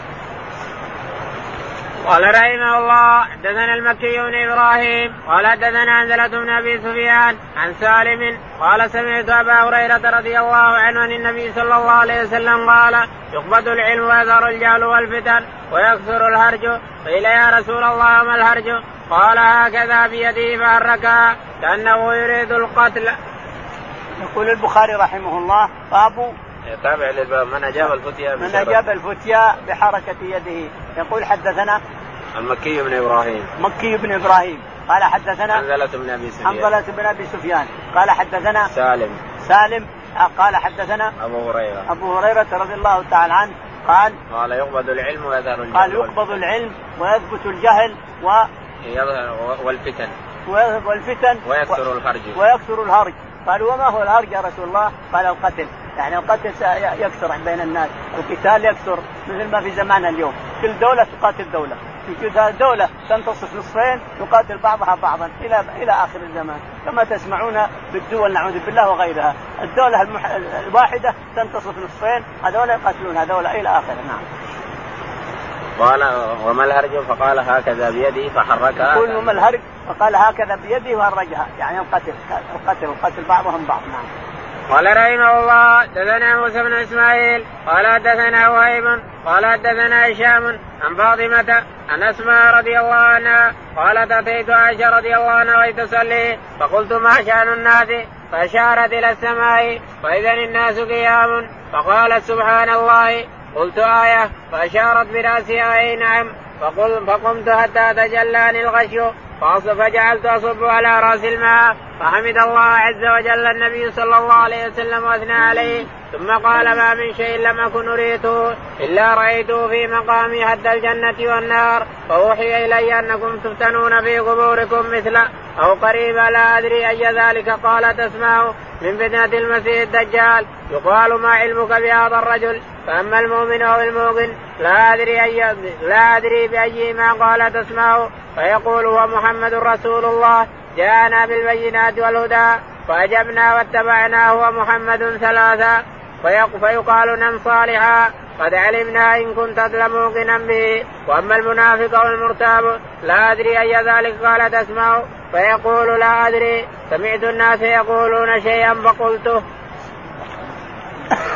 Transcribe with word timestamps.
قال 2.07 2.23
رحمه 2.23 2.77
الله 2.77 3.23
حدثنا 3.23 3.73
المكي 3.73 4.17
بن 4.17 4.49
إبراهيم 4.49 5.13
قال 5.27 5.47
حدثنا 5.47 6.01
أنزلة 6.01 6.27
بن 6.27 6.49
أبي 6.49 6.77
سفيان 6.77 7.37
عن 7.57 7.73
سالم 7.73 8.37
قال 8.59 8.91
سمعت 8.91 9.29
أبا 9.29 9.53
هريرة 9.53 10.17
رضي 10.17 10.39
الله 10.39 10.55
عنه 10.55 10.99
عن 10.99 11.11
النبي 11.11 11.53
صلى 11.53 11.75
الله 11.77 11.91
عليه 11.91 12.21
وسلم 12.23 12.69
قال 12.69 13.07
يقبض 13.33 13.67
العلم 13.67 14.03
ويظهر 14.03 14.47
الجهل 14.47 14.83
والفتن 14.83 15.45
ويكثر 15.71 16.27
الهرج 16.27 16.65
قيل 17.05 17.25
يا 17.25 17.49
رسول 17.49 17.83
الله 17.83 18.23
ما 18.23 18.35
الهرج 18.35 18.83
قال 19.09 19.37
هكذا 19.37 20.07
بيده 20.07 20.57
فحركها 20.57 21.35
كأنه 21.61 22.13
يريد 22.13 22.51
القتل. 22.51 23.09
يقول 24.21 24.49
البخاري 24.49 24.93
رحمه 24.93 25.37
الله 25.37 25.69
باب 25.91 26.33
تابع 26.83 27.09
للباب 27.09 27.47
من 27.47 27.63
أجاب 27.63 27.91
الفتيا 27.91 28.35
من 28.35 28.55
أجاب 28.55 28.89
الفتيا 28.89 29.55
بحركة 29.67 30.15
يده. 30.21 30.69
يقول 30.97 31.25
حدثنا 31.25 31.81
المكي 32.37 32.83
بن 32.83 32.93
إبراهيم. 32.93 33.45
مكي 33.59 33.97
بن 33.97 34.11
إبراهيم. 34.11 34.61
قال 34.89 35.03
حدثنا 35.03 35.57
حنظلة 35.57 35.89
بن 35.93 36.09
أبي 36.09 36.31
سفيان. 36.31 36.47
حنظلة 36.47 36.83
بن 36.97 37.05
أبي 37.05 37.25
سفيان. 37.25 37.65
قال 37.95 38.09
حدثنا 38.09 38.67
سالم. 38.67 39.09
سالم. 39.47 39.87
قال 40.37 40.55
حدثنا 40.55 41.13
أبو 41.21 41.49
هريرة. 41.49 41.91
أبو 41.91 42.17
هريرة 42.17 42.47
رضي 42.51 42.73
الله 42.73 43.03
تعالى 43.09 43.33
عنه. 43.33 43.51
قال 43.87 44.13
قال 44.33 44.51
يقبض 44.51 44.89
العلم 44.89 45.25
ويظهر 45.25 45.61
الجهل. 45.61 45.77
قال 45.77 45.93
يقبض 45.93 46.31
العلم 46.31 46.71
ويثبت 46.99 47.45
الجهل 47.45 47.95
و 48.23 48.29
والفتن. 49.63 50.07
والفتن 50.47 51.39
ويكثر 51.47 51.97
الهرج. 51.97 52.21
ويكثر 52.37 52.83
الهرج. 52.83 53.13
قالوا 53.47 53.73
وما 53.73 53.87
هو 53.87 54.03
الهرج 54.03 54.31
يا 54.31 54.39
رسول 54.39 54.67
الله؟ 54.67 54.91
قال 55.13 55.25
القتل. 55.25 55.67
يعني 55.97 56.17
القتل 56.17 56.51
يكثر 56.99 57.37
بين 57.45 57.61
الناس 57.61 57.89
القتال 58.17 58.65
يكثر 58.65 58.99
مثل 59.27 59.51
ما 59.51 59.61
في 59.61 59.71
زماننا 59.71 60.09
اليوم. 60.09 60.33
كل 60.61 60.79
دولة 60.79 61.07
تقاتل 61.19 61.51
دولة. 61.51 61.75
في 62.19 62.29
دولة 62.59 62.89
تنتصف 63.09 63.55
نصفين 63.55 64.01
تقاتل 64.19 64.57
بعضها 64.57 64.95
بعضا 64.95 65.29
إلى 65.41 65.63
إلى 65.77 65.91
آخر 65.91 66.19
الزمان. 66.29 66.59
كما 66.85 67.03
تسمعون 67.03 67.67
بالدول 67.93 68.33
نعوذ 68.33 68.65
بالله 68.65 68.89
وغيرها. 68.89 69.35
الدولة 69.61 70.01
المح... 70.01 70.25
الواحدة 70.67 71.13
تنتصف 71.35 71.77
نصفين 71.77 72.23
هذول 72.43 72.69
يقاتلون 72.69 73.17
هذول 73.17 73.45
إلى 73.45 73.69
آخره 73.69 73.97
نعم. 74.07 74.21
قال 75.79 76.03
وما 76.45 76.63
الهرج؟ 76.63 76.99
فقال 77.09 77.39
هكذا 77.39 77.89
بيده 77.89 78.29
فحركها. 78.29 78.95
يقول 78.95 79.15
وما 79.15 79.31
الهرج؟ 79.31 79.59
فقال 79.87 80.15
هكذا 80.15 80.55
بيده 80.55 80.97
وهرجها. 80.97 81.47
يعني 81.59 81.79
القتل 81.79 82.13
القتل 82.55 82.85
القتل 82.85 83.23
بعضهم 83.23 83.65
بعض. 83.65 83.81
نعم. 83.91 84.30
قال 84.69 84.85
رحمه 84.85 85.39
الله 85.39 85.85
دثنا 85.85 86.39
موسى 86.39 86.63
بن 86.63 86.73
إسماعيل 86.73 87.45
قال 87.67 87.87
حدثنا 87.87 88.49
وهيب 88.49 88.99
قال 89.25 89.45
حدثنا 89.45 90.11
هشام 90.11 90.59
عن 90.81 90.95
فاطمة 90.97 91.63
عن 91.89 92.03
أسماء 92.03 92.57
رضي 92.57 92.79
الله 92.79 92.95
عنها 92.95 93.53
قالت 93.77 94.11
أتيت 94.11 94.49
عائشة 94.49 94.89
رضي 94.89 95.15
الله 95.15 95.31
عنها 95.31 95.57
وهي 95.57 95.73
تصلي 95.73 96.37
فقلت 96.59 96.93
ما 96.93 97.15
شأن 97.15 97.53
الناس؟ 97.53 97.87
فأشارت 98.31 98.93
إلى 98.93 99.11
السماء 99.11 99.81
فاذا 100.03 100.33
الناس 100.33 100.79
قيام 100.79 101.49
فقالت 101.73 102.23
سبحان 102.23 102.69
الله 102.69 103.25
قلت 103.55 103.77
آية 103.77 104.29
فأشارت 104.51 105.07
برأسها 105.07 105.79
أي 105.79 105.95
نعم 105.95 106.31
فقل 106.61 107.05
فقمت 107.07 107.49
حتى 107.49 107.93
تجلاني 107.93 108.61
الغشي 108.61 109.01
فجعلت 109.41 110.25
أصب 110.25 110.63
على 110.63 110.99
رأس 110.99 111.23
الماء 111.23 111.75
فحمد 111.99 112.37
الله 112.37 112.59
عز 112.59 113.03
وجل 113.17 113.45
النبي 113.45 113.91
صلى 113.91 114.17
الله 114.17 114.33
عليه 114.33 114.67
وسلم 114.67 115.03
وأثنى 115.03 115.33
عليه. 115.33 115.85
ثم 116.11 116.31
قال 116.31 116.77
ما 116.77 116.93
من 116.93 117.13
شيء 117.13 117.39
لم 117.39 117.59
أكن 117.59 117.89
أريته 117.89 118.55
إلا 118.79 119.13
رأيته 119.13 119.67
في 119.67 119.87
مقامي 119.87 120.45
حد 120.45 120.67
الجنة 120.67 121.33
والنار 121.33 121.87
فأوحي 122.09 122.65
إلي 122.65 122.99
أنكم 122.99 123.37
تفتنون 123.37 124.01
في 124.01 124.19
قبوركم 124.19 124.91
مثل 124.91 125.17
أو 125.59 125.73
قريبا 125.73 126.29
لا 126.31 126.57
أدري 126.57 126.89
أي 126.89 127.15
ذلك 127.15 127.49
قال 127.49 127.97
تسمع 127.97 128.53
من 128.81 128.97
فتنة 128.97 129.37
المسيح 129.37 129.81
الدجال. 129.81 130.45
يقال 130.71 131.21
ما 131.21 131.29
علمك 131.29 131.69
بهذا 131.69 132.19
الرجل؟ 132.19 132.61
فأما 132.87 133.19
المؤمن 133.19 133.61
أو 133.61 133.81
الموقن 133.81 134.29
لا 134.59 134.93
أدري 134.93 135.23
اي 135.23 135.55
لا 135.81 136.17
أدري 136.17 136.47
بأي 136.47 136.93
ما 136.93 137.13
قال 137.13 137.53
تسمع 137.53 138.07
فيقول 138.35 138.85
هو 138.85 139.07
محمد 139.07 139.53
رسول 139.53 140.05
الله. 140.05 140.47
جاءنا 140.77 141.25
بالبينات 141.25 141.99
والهدى. 141.99 142.61
فأجبنا 142.87 143.55
واتبعناه 143.55 144.33
ومحمد 144.33 145.17
ثلاثا 145.21 145.83
فيقال 146.61 147.19
نم 147.19 147.39
صالحا. 147.45 148.11
قد 148.39 148.53
علمنا 148.53 149.17
إن 149.17 149.33
كنت 149.33 149.59
لموقنا 149.59 150.37
به. 150.37 150.85
وأما 151.07 151.35
المنافق 151.35 152.03
والمرتاب 152.03 152.79
لا 153.03 153.31
أدري 153.31 153.59
أي 153.59 153.75
ذلك 153.75 154.25
قال 154.25 154.51
تسمع 154.51 155.01
فيقول 155.31 155.99
لا 155.99 156.27
أدري. 156.27 156.67
سمعت 156.89 157.23
الناس 157.23 157.61
يقولون 157.61 158.41
شيئا 158.41 158.73
فقلته. 158.73 159.43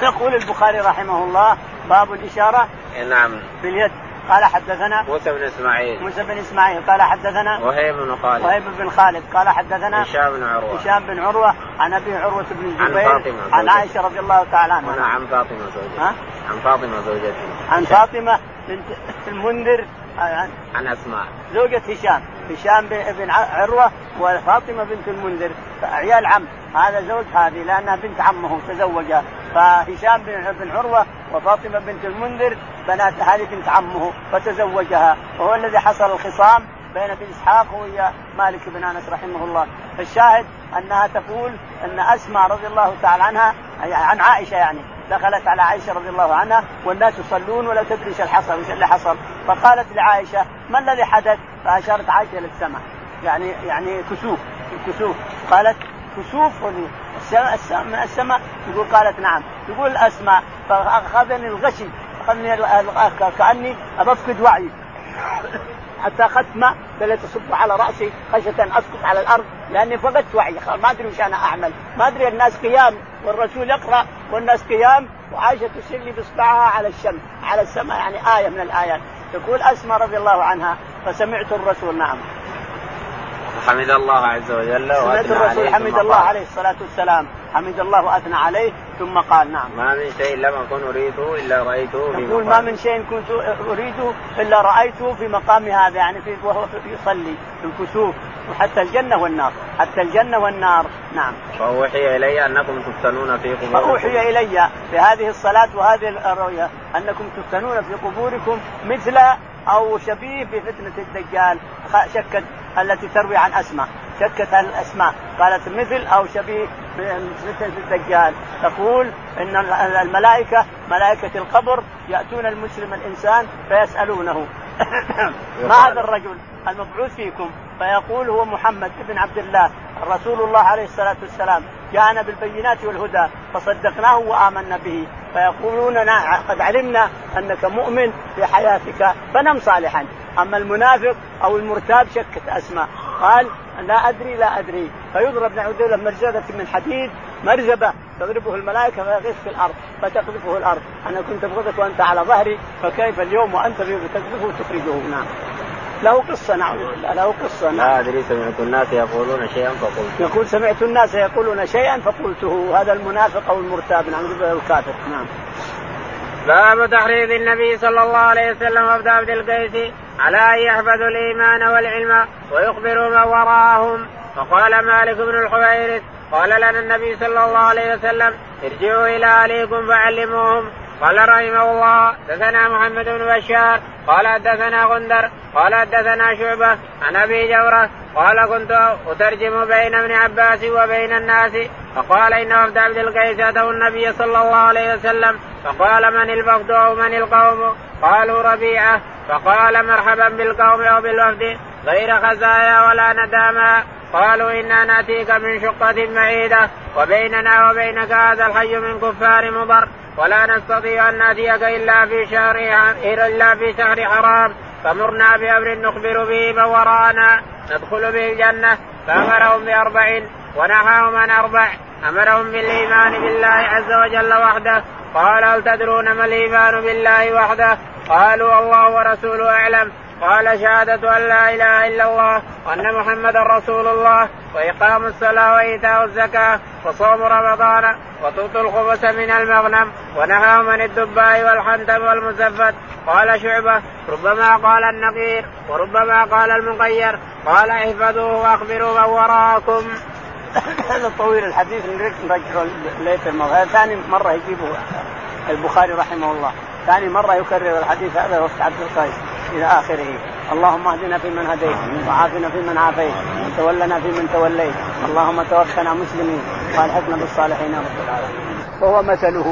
يقول 0.05 0.35
البخاري 0.35 0.79
رحمه 0.79 1.23
الله 1.23 1.57
باب 1.89 2.13
الإشارة 2.13 2.67
نعم. 3.09 3.31
في 3.61 3.69
اليد. 3.69 3.91
قال 4.29 4.45
حدثنا 4.45 5.03
موسى 5.03 5.31
بن 5.31 5.43
إسماعيل. 5.43 6.03
موسى 6.03 6.23
بن 6.23 6.37
إسماعيل. 6.37 6.81
قال 6.87 7.01
حدثنا 7.01 7.59
وهيب 7.59 7.95
بن 7.95 8.15
خالد. 8.15 8.45
وهيب 8.45 8.63
بن 8.77 8.89
خالد. 8.89 9.23
قال 9.33 9.49
حدثنا 9.49 10.03
هشام 10.03 10.33
بن 10.33 10.43
عروة. 10.43 10.79
هشام 10.79 11.07
بن 11.07 11.19
عروة 11.19 11.55
عن 11.79 11.93
أبي 11.93 12.15
عروة 12.15 12.45
بن 12.51 12.65
الزبير 12.65 13.09
عن 13.09 13.19
فاطمة 13.19 13.41
عن 13.51 13.69
عائشة 13.69 14.01
رضي 14.01 14.19
الله 14.19 14.45
تعالى 14.51 14.73
عنها. 14.73 15.05
عن 15.05 15.25
فاطمة 15.25 15.59
زوجته. 15.75 16.05
عن 16.49 16.59
فاطمة 16.63 17.01
زوجته. 17.01 17.71
عن 17.71 17.85
فاطمة 17.85 18.39
بنت 18.67 18.85
المنذر 19.27 19.85
عن, 20.17 20.49
عن 20.75 20.87
أسماء. 20.87 21.25
زوجة 21.53 21.81
هشام. 21.89 22.21
هشام 22.51 22.87
بن 22.89 23.29
عروة 23.29 23.91
وفاطمة 24.19 24.83
بنت 24.83 25.07
المنذر 25.07 25.51
عيال 25.83 26.25
عم. 26.25 26.45
هذا 26.75 27.01
زوج 27.01 27.25
هذه 27.33 27.63
لأنها 27.63 27.95
بنت 27.95 28.21
عمه 28.21 28.59
تزوجها. 28.67 29.23
فهشام 29.55 30.23
بن 30.59 30.71
عروة 30.71 31.05
وفاطمة 31.33 31.79
بنت 31.79 32.05
المنذر 32.05 32.57
بنات 32.87 33.13
هذه 33.13 33.43
بنت 33.51 33.69
عمه 33.69 34.11
فتزوجها. 34.31 35.17
وهو 35.39 35.55
الذي 35.55 35.79
حصل 35.79 36.11
الخصام 36.11 36.65
بين 36.93 37.09
ابن 37.09 37.25
إسحاق 37.31 37.67
وهي 37.73 38.11
مالك 38.37 38.69
بن 38.69 38.83
أنس 38.83 39.09
رحمه 39.09 39.43
الله، 39.43 39.67
فالشاهد 39.97 40.45
أنها 40.77 41.07
تقول 41.07 41.51
أن 41.83 41.99
أسماء 41.99 42.47
رضي 42.47 42.67
الله 42.67 42.95
تعالى 43.01 43.23
عنها 43.23 43.53
عن 43.81 44.19
عائشة 44.19 44.55
يعني 44.55 44.79
دخلت 45.09 45.47
على 45.47 45.61
عائشة 45.61 45.93
رضي 45.93 46.09
الله 46.09 46.33
عنها 46.33 46.63
والناس 46.85 47.13
يصلون 47.19 47.67
ولا 47.67 47.83
تدري 47.83 48.09
إيش 48.09 48.21
الحصل 48.21 48.53
إيش 48.53 48.69
اللي 48.69 48.87
حصل. 48.87 49.17
فقالت 49.47 49.95
لعائشة 49.95 50.45
ما 50.69 50.79
الذي 50.79 51.03
حدث؟ 51.05 51.39
فأشارت 51.65 52.09
عائشة 52.09 52.39
للسماء 52.39 52.81
يعني 53.23 53.51
يعني 53.67 54.03
كسوف 54.11 54.39
الكسوف 54.73 55.15
قالت 55.51 55.77
كسوف 56.17 56.63
من 56.63 57.99
السماء؟ 58.03 58.41
يقول 58.69 58.87
قالت 58.87 59.19
نعم. 59.19 59.43
يقول 59.69 59.97
أسماء. 59.97 60.43
فأخذني 60.69 61.47
الغشي 61.47 61.85
اخذني 62.21 62.57
كأني 63.37 63.75
أبفقد 63.99 64.41
وعي 64.41 64.69
حتى 66.03 66.25
أخذت 66.25 66.55
ماء 66.55 66.75
بدات 67.01 67.19
أصب 67.23 67.53
على 67.53 67.75
رأسي 67.75 68.11
خشية 68.33 68.63
أن 68.63 68.71
أسقط 68.71 69.03
على 69.03 69.19
الأرض 69.19 69.45
لأني 69.71 69.97
فقدت 69.97 70.35
وعي. 70.35 70.55
ما 70.83 70.91
أدري 70.91 71.07
وش 71.07 71.21
أنا 71.21 71.35
أعمل. 71.35 71.71
ما 71.97 72.07
أدري 72.07 72.27
الناس 72.27 72.57
قيام 72.57 72.95
والرسول 73.25 73.69
يقرأ 73.69 74.05
والناس 74.31 74.63
قيام 74.63 75.09
وعائشة 75.33 75.69
تشير 75.87 76.03
لي 76.03 76.11
بإصبعها 76.11 76.69
على 76.69 76.87
الشمس 76.87 77.21
على 77.43 77.61
السماء 77.61 77.97
يعني 77.97 78.37
آية 78.37 78.49
من 78.49 78.59
الآيات. 78.59 79.01
تقول 79.33 79.61
اسماء 79.61 80.01
رضي 80.01 80.17
الله 80.17 80.43
عنها 80.43 80.77
فسمعت 81.05 81.51
الرسول 81.51 81.97
نعم. 81.97 82.17
حمد 83.67 83.89
الله 83.89 84.27
عز 84.27 84.51
وجل 84.51 84.95
سمعت 84.95 85.25
الرسول 85.25 85.73
حمد 85.73 85.97
الله 85.97 86.15
عليه 86.15 86.41
الصلاة 86.41 86.75
والسلام. 86.81 87.27
حمد 87.55 87.79
الله 87.79 88.05
واثنى 88.05 88.35
عليه 88.35 88.71
ثم 88.99 89.19
قال 89.19 89.51
نعم. 89.51 89.77
ما 89.77 89.95
من 89.95 90.11
شيء 90.17 90.37
لم 90.37 90.53
أكن 90.53 90.87
أريده 90.87 91.35
إلا 91.35 91.63
رأيته 91.63 92.11
في 92.11 92.21
يقول 92.21 92.45
ما 92.45 92.61
من 92.61 92.77
شيء 92.77 93.03
كنت 93.09 93.31
أريده 93.69 94.11
إلا 94.39 94.61
رأيته 94.61 95.13
في 95.13 95.27
مقام 95.27 95.65
هذا 95.65 95.97
يعني 95.97 96.21
في 96.21 96.35
وهو 96.43 96.65
يصلي 96.85 97.35
في 97.61 97.67
الكسوف 97.67 98.15
وحتى 98.51 98.81
الجنة 98.81 99.17
والنار 99.17 99.51
حتى 99.79 100.01
الجنة 100.01 100.37
والنار. 100.37 100.85
نعم. 101.15 101.33
فأوحي 101.59 102.15
إلي 102.15 102.45
أنكم 102.45 102.81
تفتنون 102.81 103.37
في 103.37 103.53
قبوركم. 103.53 103.73
فأوحي 103.73 104.29
إلي 104.29 104.69
في 104.91 104.99
هذه 104.99 105.29
الصلاة 105.29 105.69
وهذه 105.75 106.31
الرؤيا 106.31 106.69
أنكم 106.95 107.29
تفتنون 107.37 107.81
في 107.81 107.93
قبوركم 107.93 108.59
مثل 108.85 109.17
أو 109.67 109.97
شبيه 109.97 110.45
بفتنة 110.45 110.93
الدجال 110.97 111.57
شكت 112.13 112.43
التي 112.77 113.07
تروي 113.07 113.37
عن 113.37 113.53
أسماء. 113.53 113.87
شكت 114.19 114.53
الأسماء. 114.53 115.13
قالت 115.39 115.67
مثل 115.67 116.07
أو 116.07 116.25
شبيه 116.33 116.65
مثل 117.47 117.71
الدجال. 117.77 118.33
تقول 118.63 119.11
إن 119.37 119.55
الملائكة 120.01 120.65
ملائكة 120.89 121.37
القبر 121.37 121.83
يأتون 122.09 122.45
المسلم 122.45 122.93
الإنسان 122.93 123.47
فيسألونه. 123.69 124.47
ما 125.69 125.75
هذا 125.75 125.99
الرجل 125.99 126.37
المبعوث 126.67 127.15
فيكم؟ 127.15 127.49
فيقول 127.79 128.29
هو 128.29 128.45
محمد 128.45 128.91
بن 129.07 129.17
عبد 129.17 129.37
الله 129.37 129.71
رسول 130.07 130.41
الله 130.41 130.59
عليه 130.59 130.83
الصلاة 130.83 131.15
والسلام. 131.21 131.63
جاءنا 131.93 132.21
بالبينات 132.21 132.83
والهدى 132.83 133.27
فصدقناه 133.53 134.17
وآمنا 134.17 134.77
به. 134.77 135.07
فيقولون 135.33 135.97
قد 136.49 136.61
علمنا 136.61 137.09
أنك 137.37 137.65
مؤمن 137.65 138.11
في 138.35 138.45
حياتك 138.45 139.13
فنم 139.33 139.59
صالحا. 139.59 140.05
أما 140.39 140.57
المنافق 140.57 141.15
أو 141.43 141.57
المرتاب 141.57 142.07
شكت 142.15 142.47
أسماء. 142.49 142.87
قال 143.21 143.47
لا 143.87 144.09
أدري 144.09 144.35
لا 144.35 144.59
أدري. 144.59 144.91
فيضرب 145.13 145.55
نعوذ 145.55 145.73
بالله 145.73 145.97
مرزبه 145.97 146.43
من 146.57 146.67
حديد 146.67 147.11
مرزبه 147.43 147.93
تضربه 148.19 148.55
الملائكة 148.55 149.03
فيغيث 149.03 149.35
في 149.43 149.49
الأرض 149.49 149.73
فتقذفه 150.01 150.57
الأرض. 150.57 150.81
أنا 151.09 151.21
كنت 151.21 151.43
ابغضك 151.43 151.79
وأنت 151.79 152.01
على 152.01 152.21
ظهري 152.21 152.59
فكيف 152.83 153.19
اليوم 153.19 153.53
وأنت 153.53 153.77
تقذفه 153.77 154.45
وتخرجه. 154.45 155.09
نعم. 155.11 155.25
له 156.03 156.21
قصة 156.31 156.55
نعوذ 156.55 156.77
بالله 156.77 157.13
له 157.13 157.33
قصة 157.43 157.71
نعم. 157.71 157.77
لا 157.77 157.99
أدري 157.99 158.23
سمعت 158.23 158.59
الناس 158.59 158.93
يقولون 158.93 159.47
شيئا 159.53 159.69
فقلت. 159.69 160.19
يقول 160.19 160.47
سمعت 160.47 160.81
الناس 160.81 161.15
يقولون 161.15 161.65
شيئا 161.65 161.99
فقلته 161.99 162.81
هذا 162.81 162.93
المنافق 162.93 163.49
أو 163.49 163.59
المرتاب 163.59 164.09
نعوذ 164.09 164.39
بالله 164.39 164.53
الكافر. 164.53 164.93
نعم. 165.11 165.25
باب 166.47 166.89
تحريض 166.89 167.31
النبي 167.31 167.77
صلى 167.77 168.03
الله 168.03 168.17
عليه 168.17 168.51
وسلم 168.51 168.83
وابد 168.83 169.07
عبد 169.07 169.29
القيس 169.29 169.93
على 170.19 170.37
أن 170.37 170.59
يحفظوا 170.59 171.07
الإيمان 171.07 171.63
والعلم 171.63 172.27
ويخبروا 172.51 173.09
من 173.09 173.29
وراءهم. 173.29 174.07
فقال 174.35 174.85
مالك 174.85 175.17
بن 175.17 175.39
الحويرث 175.45 176.01
قال 176.31 176.49
لنا 176.49 176.79
النبي 176.79 177.15
صلى 177.15 177.45
الله 177.45 177.57
عليه 177.57 177.95
وسلم 177.95 178.33
ارجعوا 178.63 179.07
إلى 179.07 179.25
أهليكم 179.25 179.87
فعلموهم. 179.87 180.71
قال 181.01 181.29
رحمه 181.29 181.71
الله 181.71 182.13
حدثنا 182.29 182.69
محمد 182.69 183.05
بن 183.05 183.37
بشار 183.37 183.79
قال 184.07 184.27
حدثنا 184.27 184.85
غندر 184.85 185.29
قال 185.55 185.75
حدثنا 185.75 186.35
شعبة 186.35 186.77
عن 187.01 187.15
أبي 187.15 187.47
جورة 187.47 187.89
قال 188.15 188.45
كنت 188.45 188.95
أترجم 189.07 189.65
بين 189.65 189.95
ابن 189.95 190.11
عباس 190.11 190.63
وبين 190.63 191.17
الناس 191.17 191.51
فقال 191.95 192.33
إن 192.33 192.53
وفد 192.53 192.77
عبد 192.77 192.97
القيس 192.97 193.39
أتوا 193.39 193.71
النبي 193.71 194.13
صلى 194.13 194.25
الله 194.25 194.55
عليه 194.55 194.93
وسلم. 194.93 195.39
فقال 195.63 196.13
من 196.13 196.29
الوفد 196.29 196.71
أو 196.71 196.95
من 196.95 197.13
القوم؟ 197.13 197.75
قالوا 198.01 198.41
ربيعة. 198.41 199.01
فقال 199.29 199.87
مرحبا 199.87 200.29
بالقوم 200.29 200.81
أو 200.81 201.01
بالوفد. 201.01 201.57
غير 201.85 202.15
خزايا 202.15 202.87
ولا 202.87 203.13
نداما 203.13 203.83
قالوا 204.13 204.51
إنا 204.51 204.85
نأتيك 204.85 205.31
من 205.31 205.61
شقة 205.61 206.07
بعيده 206.15 206.69
وبيننا 206.97 207.69
وبينك 207.69 208.11
هذا 208.11 208.47
الحي 208.47 208.77
من 208.77 208.99
كفار 208.99 209.51
مضر. 209.51 209.87
ولا 210.17 210.57
نستطيع 210.57 211.09
أن 211.09 211.17
نأتيك 211.17 211.63
إلا 211.63 212.05
في 212.05 212.25
شهر 212.31 212.55
إلا 213.03 213.55
في 213.55 213.73
شهر 213.77 214.05
حرام. 214.05 214.53
فمرنا 214.83 215.37
بأمر 215.37 215.75
نخبر 215.75 216.23
به 216.23 216.51
من 216.51 216.63
وراءنا. 216.63 217.41
ندخل 217.71 218.11
به 218.11 218.31
الجنة. 218.31 218.77
فأمرهم 219.07 219.65
باربع 219.65 220.21
ونهاهم 220.55 221.15
عن 221.15 221.29
أربع. 221.29 221.67
أمرهم 222.09 222.51
بالإيمان 222.51 223.11
بالله 223.11 223.47
عز 223.47 223.91
وجل 224.05 224.33
وحده. 224.33 224.83
قال 225.13 225.43
هل 225.43 225.63
تدرون 225.63 226.11
ما 226.11 226.25
الإيمان 226.25 226.81
بالله 226.81 227.33
وحده؟ 227.33 227.77
قالوا 228.09 228.59
الله 228.59 228.89
ورسوله 228.89 229.49
أعلم. 229.49 229.91
قال 230.21 230.59
شهادة 230.59 231.17
أن 231.17 231.21
لا 231.21 231.53
إله 231.53 231.87
إلا 231.87 232.03
الله 232.03 232.41
وأن 232.67 232.95
محمدا 232.99 233.43
رسول 233.43 233.87
الله 233.87 234.29
وإقام 234.55 235.05
الصلاة 235.05 235.53
وإيتاء 235.53 236.03
الزكاة 236.03 236.59
وصوم 236.85 237.23
رمضان 237.23 237.95
وتؤتوا 238.23 238.61
الخبز 238.61 239.05
من 239.05 239.31
المغنم 239.31 239.91
ونهى 240.17 240.57
من 240.57 240.81
الدباء 240.81 241.43
والحنتم 241.43 242.05
والمزفت. 242.05 242.75
قال 243.07 243.41
شعبة 243.41 243.81
ربما 244.09 244.55
قال 244.55 244.83
النقير 244.83 245.45
وربما 245.69 246.23
قال 246.23 246.51
المغير 246.51 247.19
قال 247.45 247.69
احفظوه 247.69 248.41
واخبروا 248.41 249.01
من 249.01 249.09
وراءكم. 249.09 249.83
هذا 250.89 251.11
طويل 251.17 251.45
الحديث 251.45 251.83
نرجعه 251.85 252.65
ليت 252.99 253.27
المغير 253.27 253.65
ثاني 253.65 253.95
مرة 254.09 254.31
يجيبه 254.31 254.77
البخاري 255.49 255.93
رحمه 255.93 256.31
الله. 256.31 256.51
ثاني 256.87 257.09
مرة 257.09 257.33
يكرر 257.33 257.79
الحديث 257.79 258.17
هذا 258.17 258.39
وقت 258.39 258.61
عبد 258.61 258.81
القيس 258.81 259.13
إلى 259.53 259.65
آخره. 259.65 260.19
اللهم 260.51 260.87
اهدنا 260.87 261.17
فيمن 261.17 261.45
هديت 261.45 261.77
وعافنا 262.07 262.49
فيمن 262.49 262.77
عافيت 262.77 263.13
وتولنا 263.45 263.99
فيمن 263.99 264.29
توليت. 264.33 264.75
اللهم 265.05 265.43
توفنا 265.43 265.93
مسلمين 265.93 266.41
وألحقنا 266.77 267.15
بالصالحين 267.15 267.75
رب 267.75 268.05
العالمين. 268.05 268.57
وهو 268.81 269.03
مثله. 269.03 269.51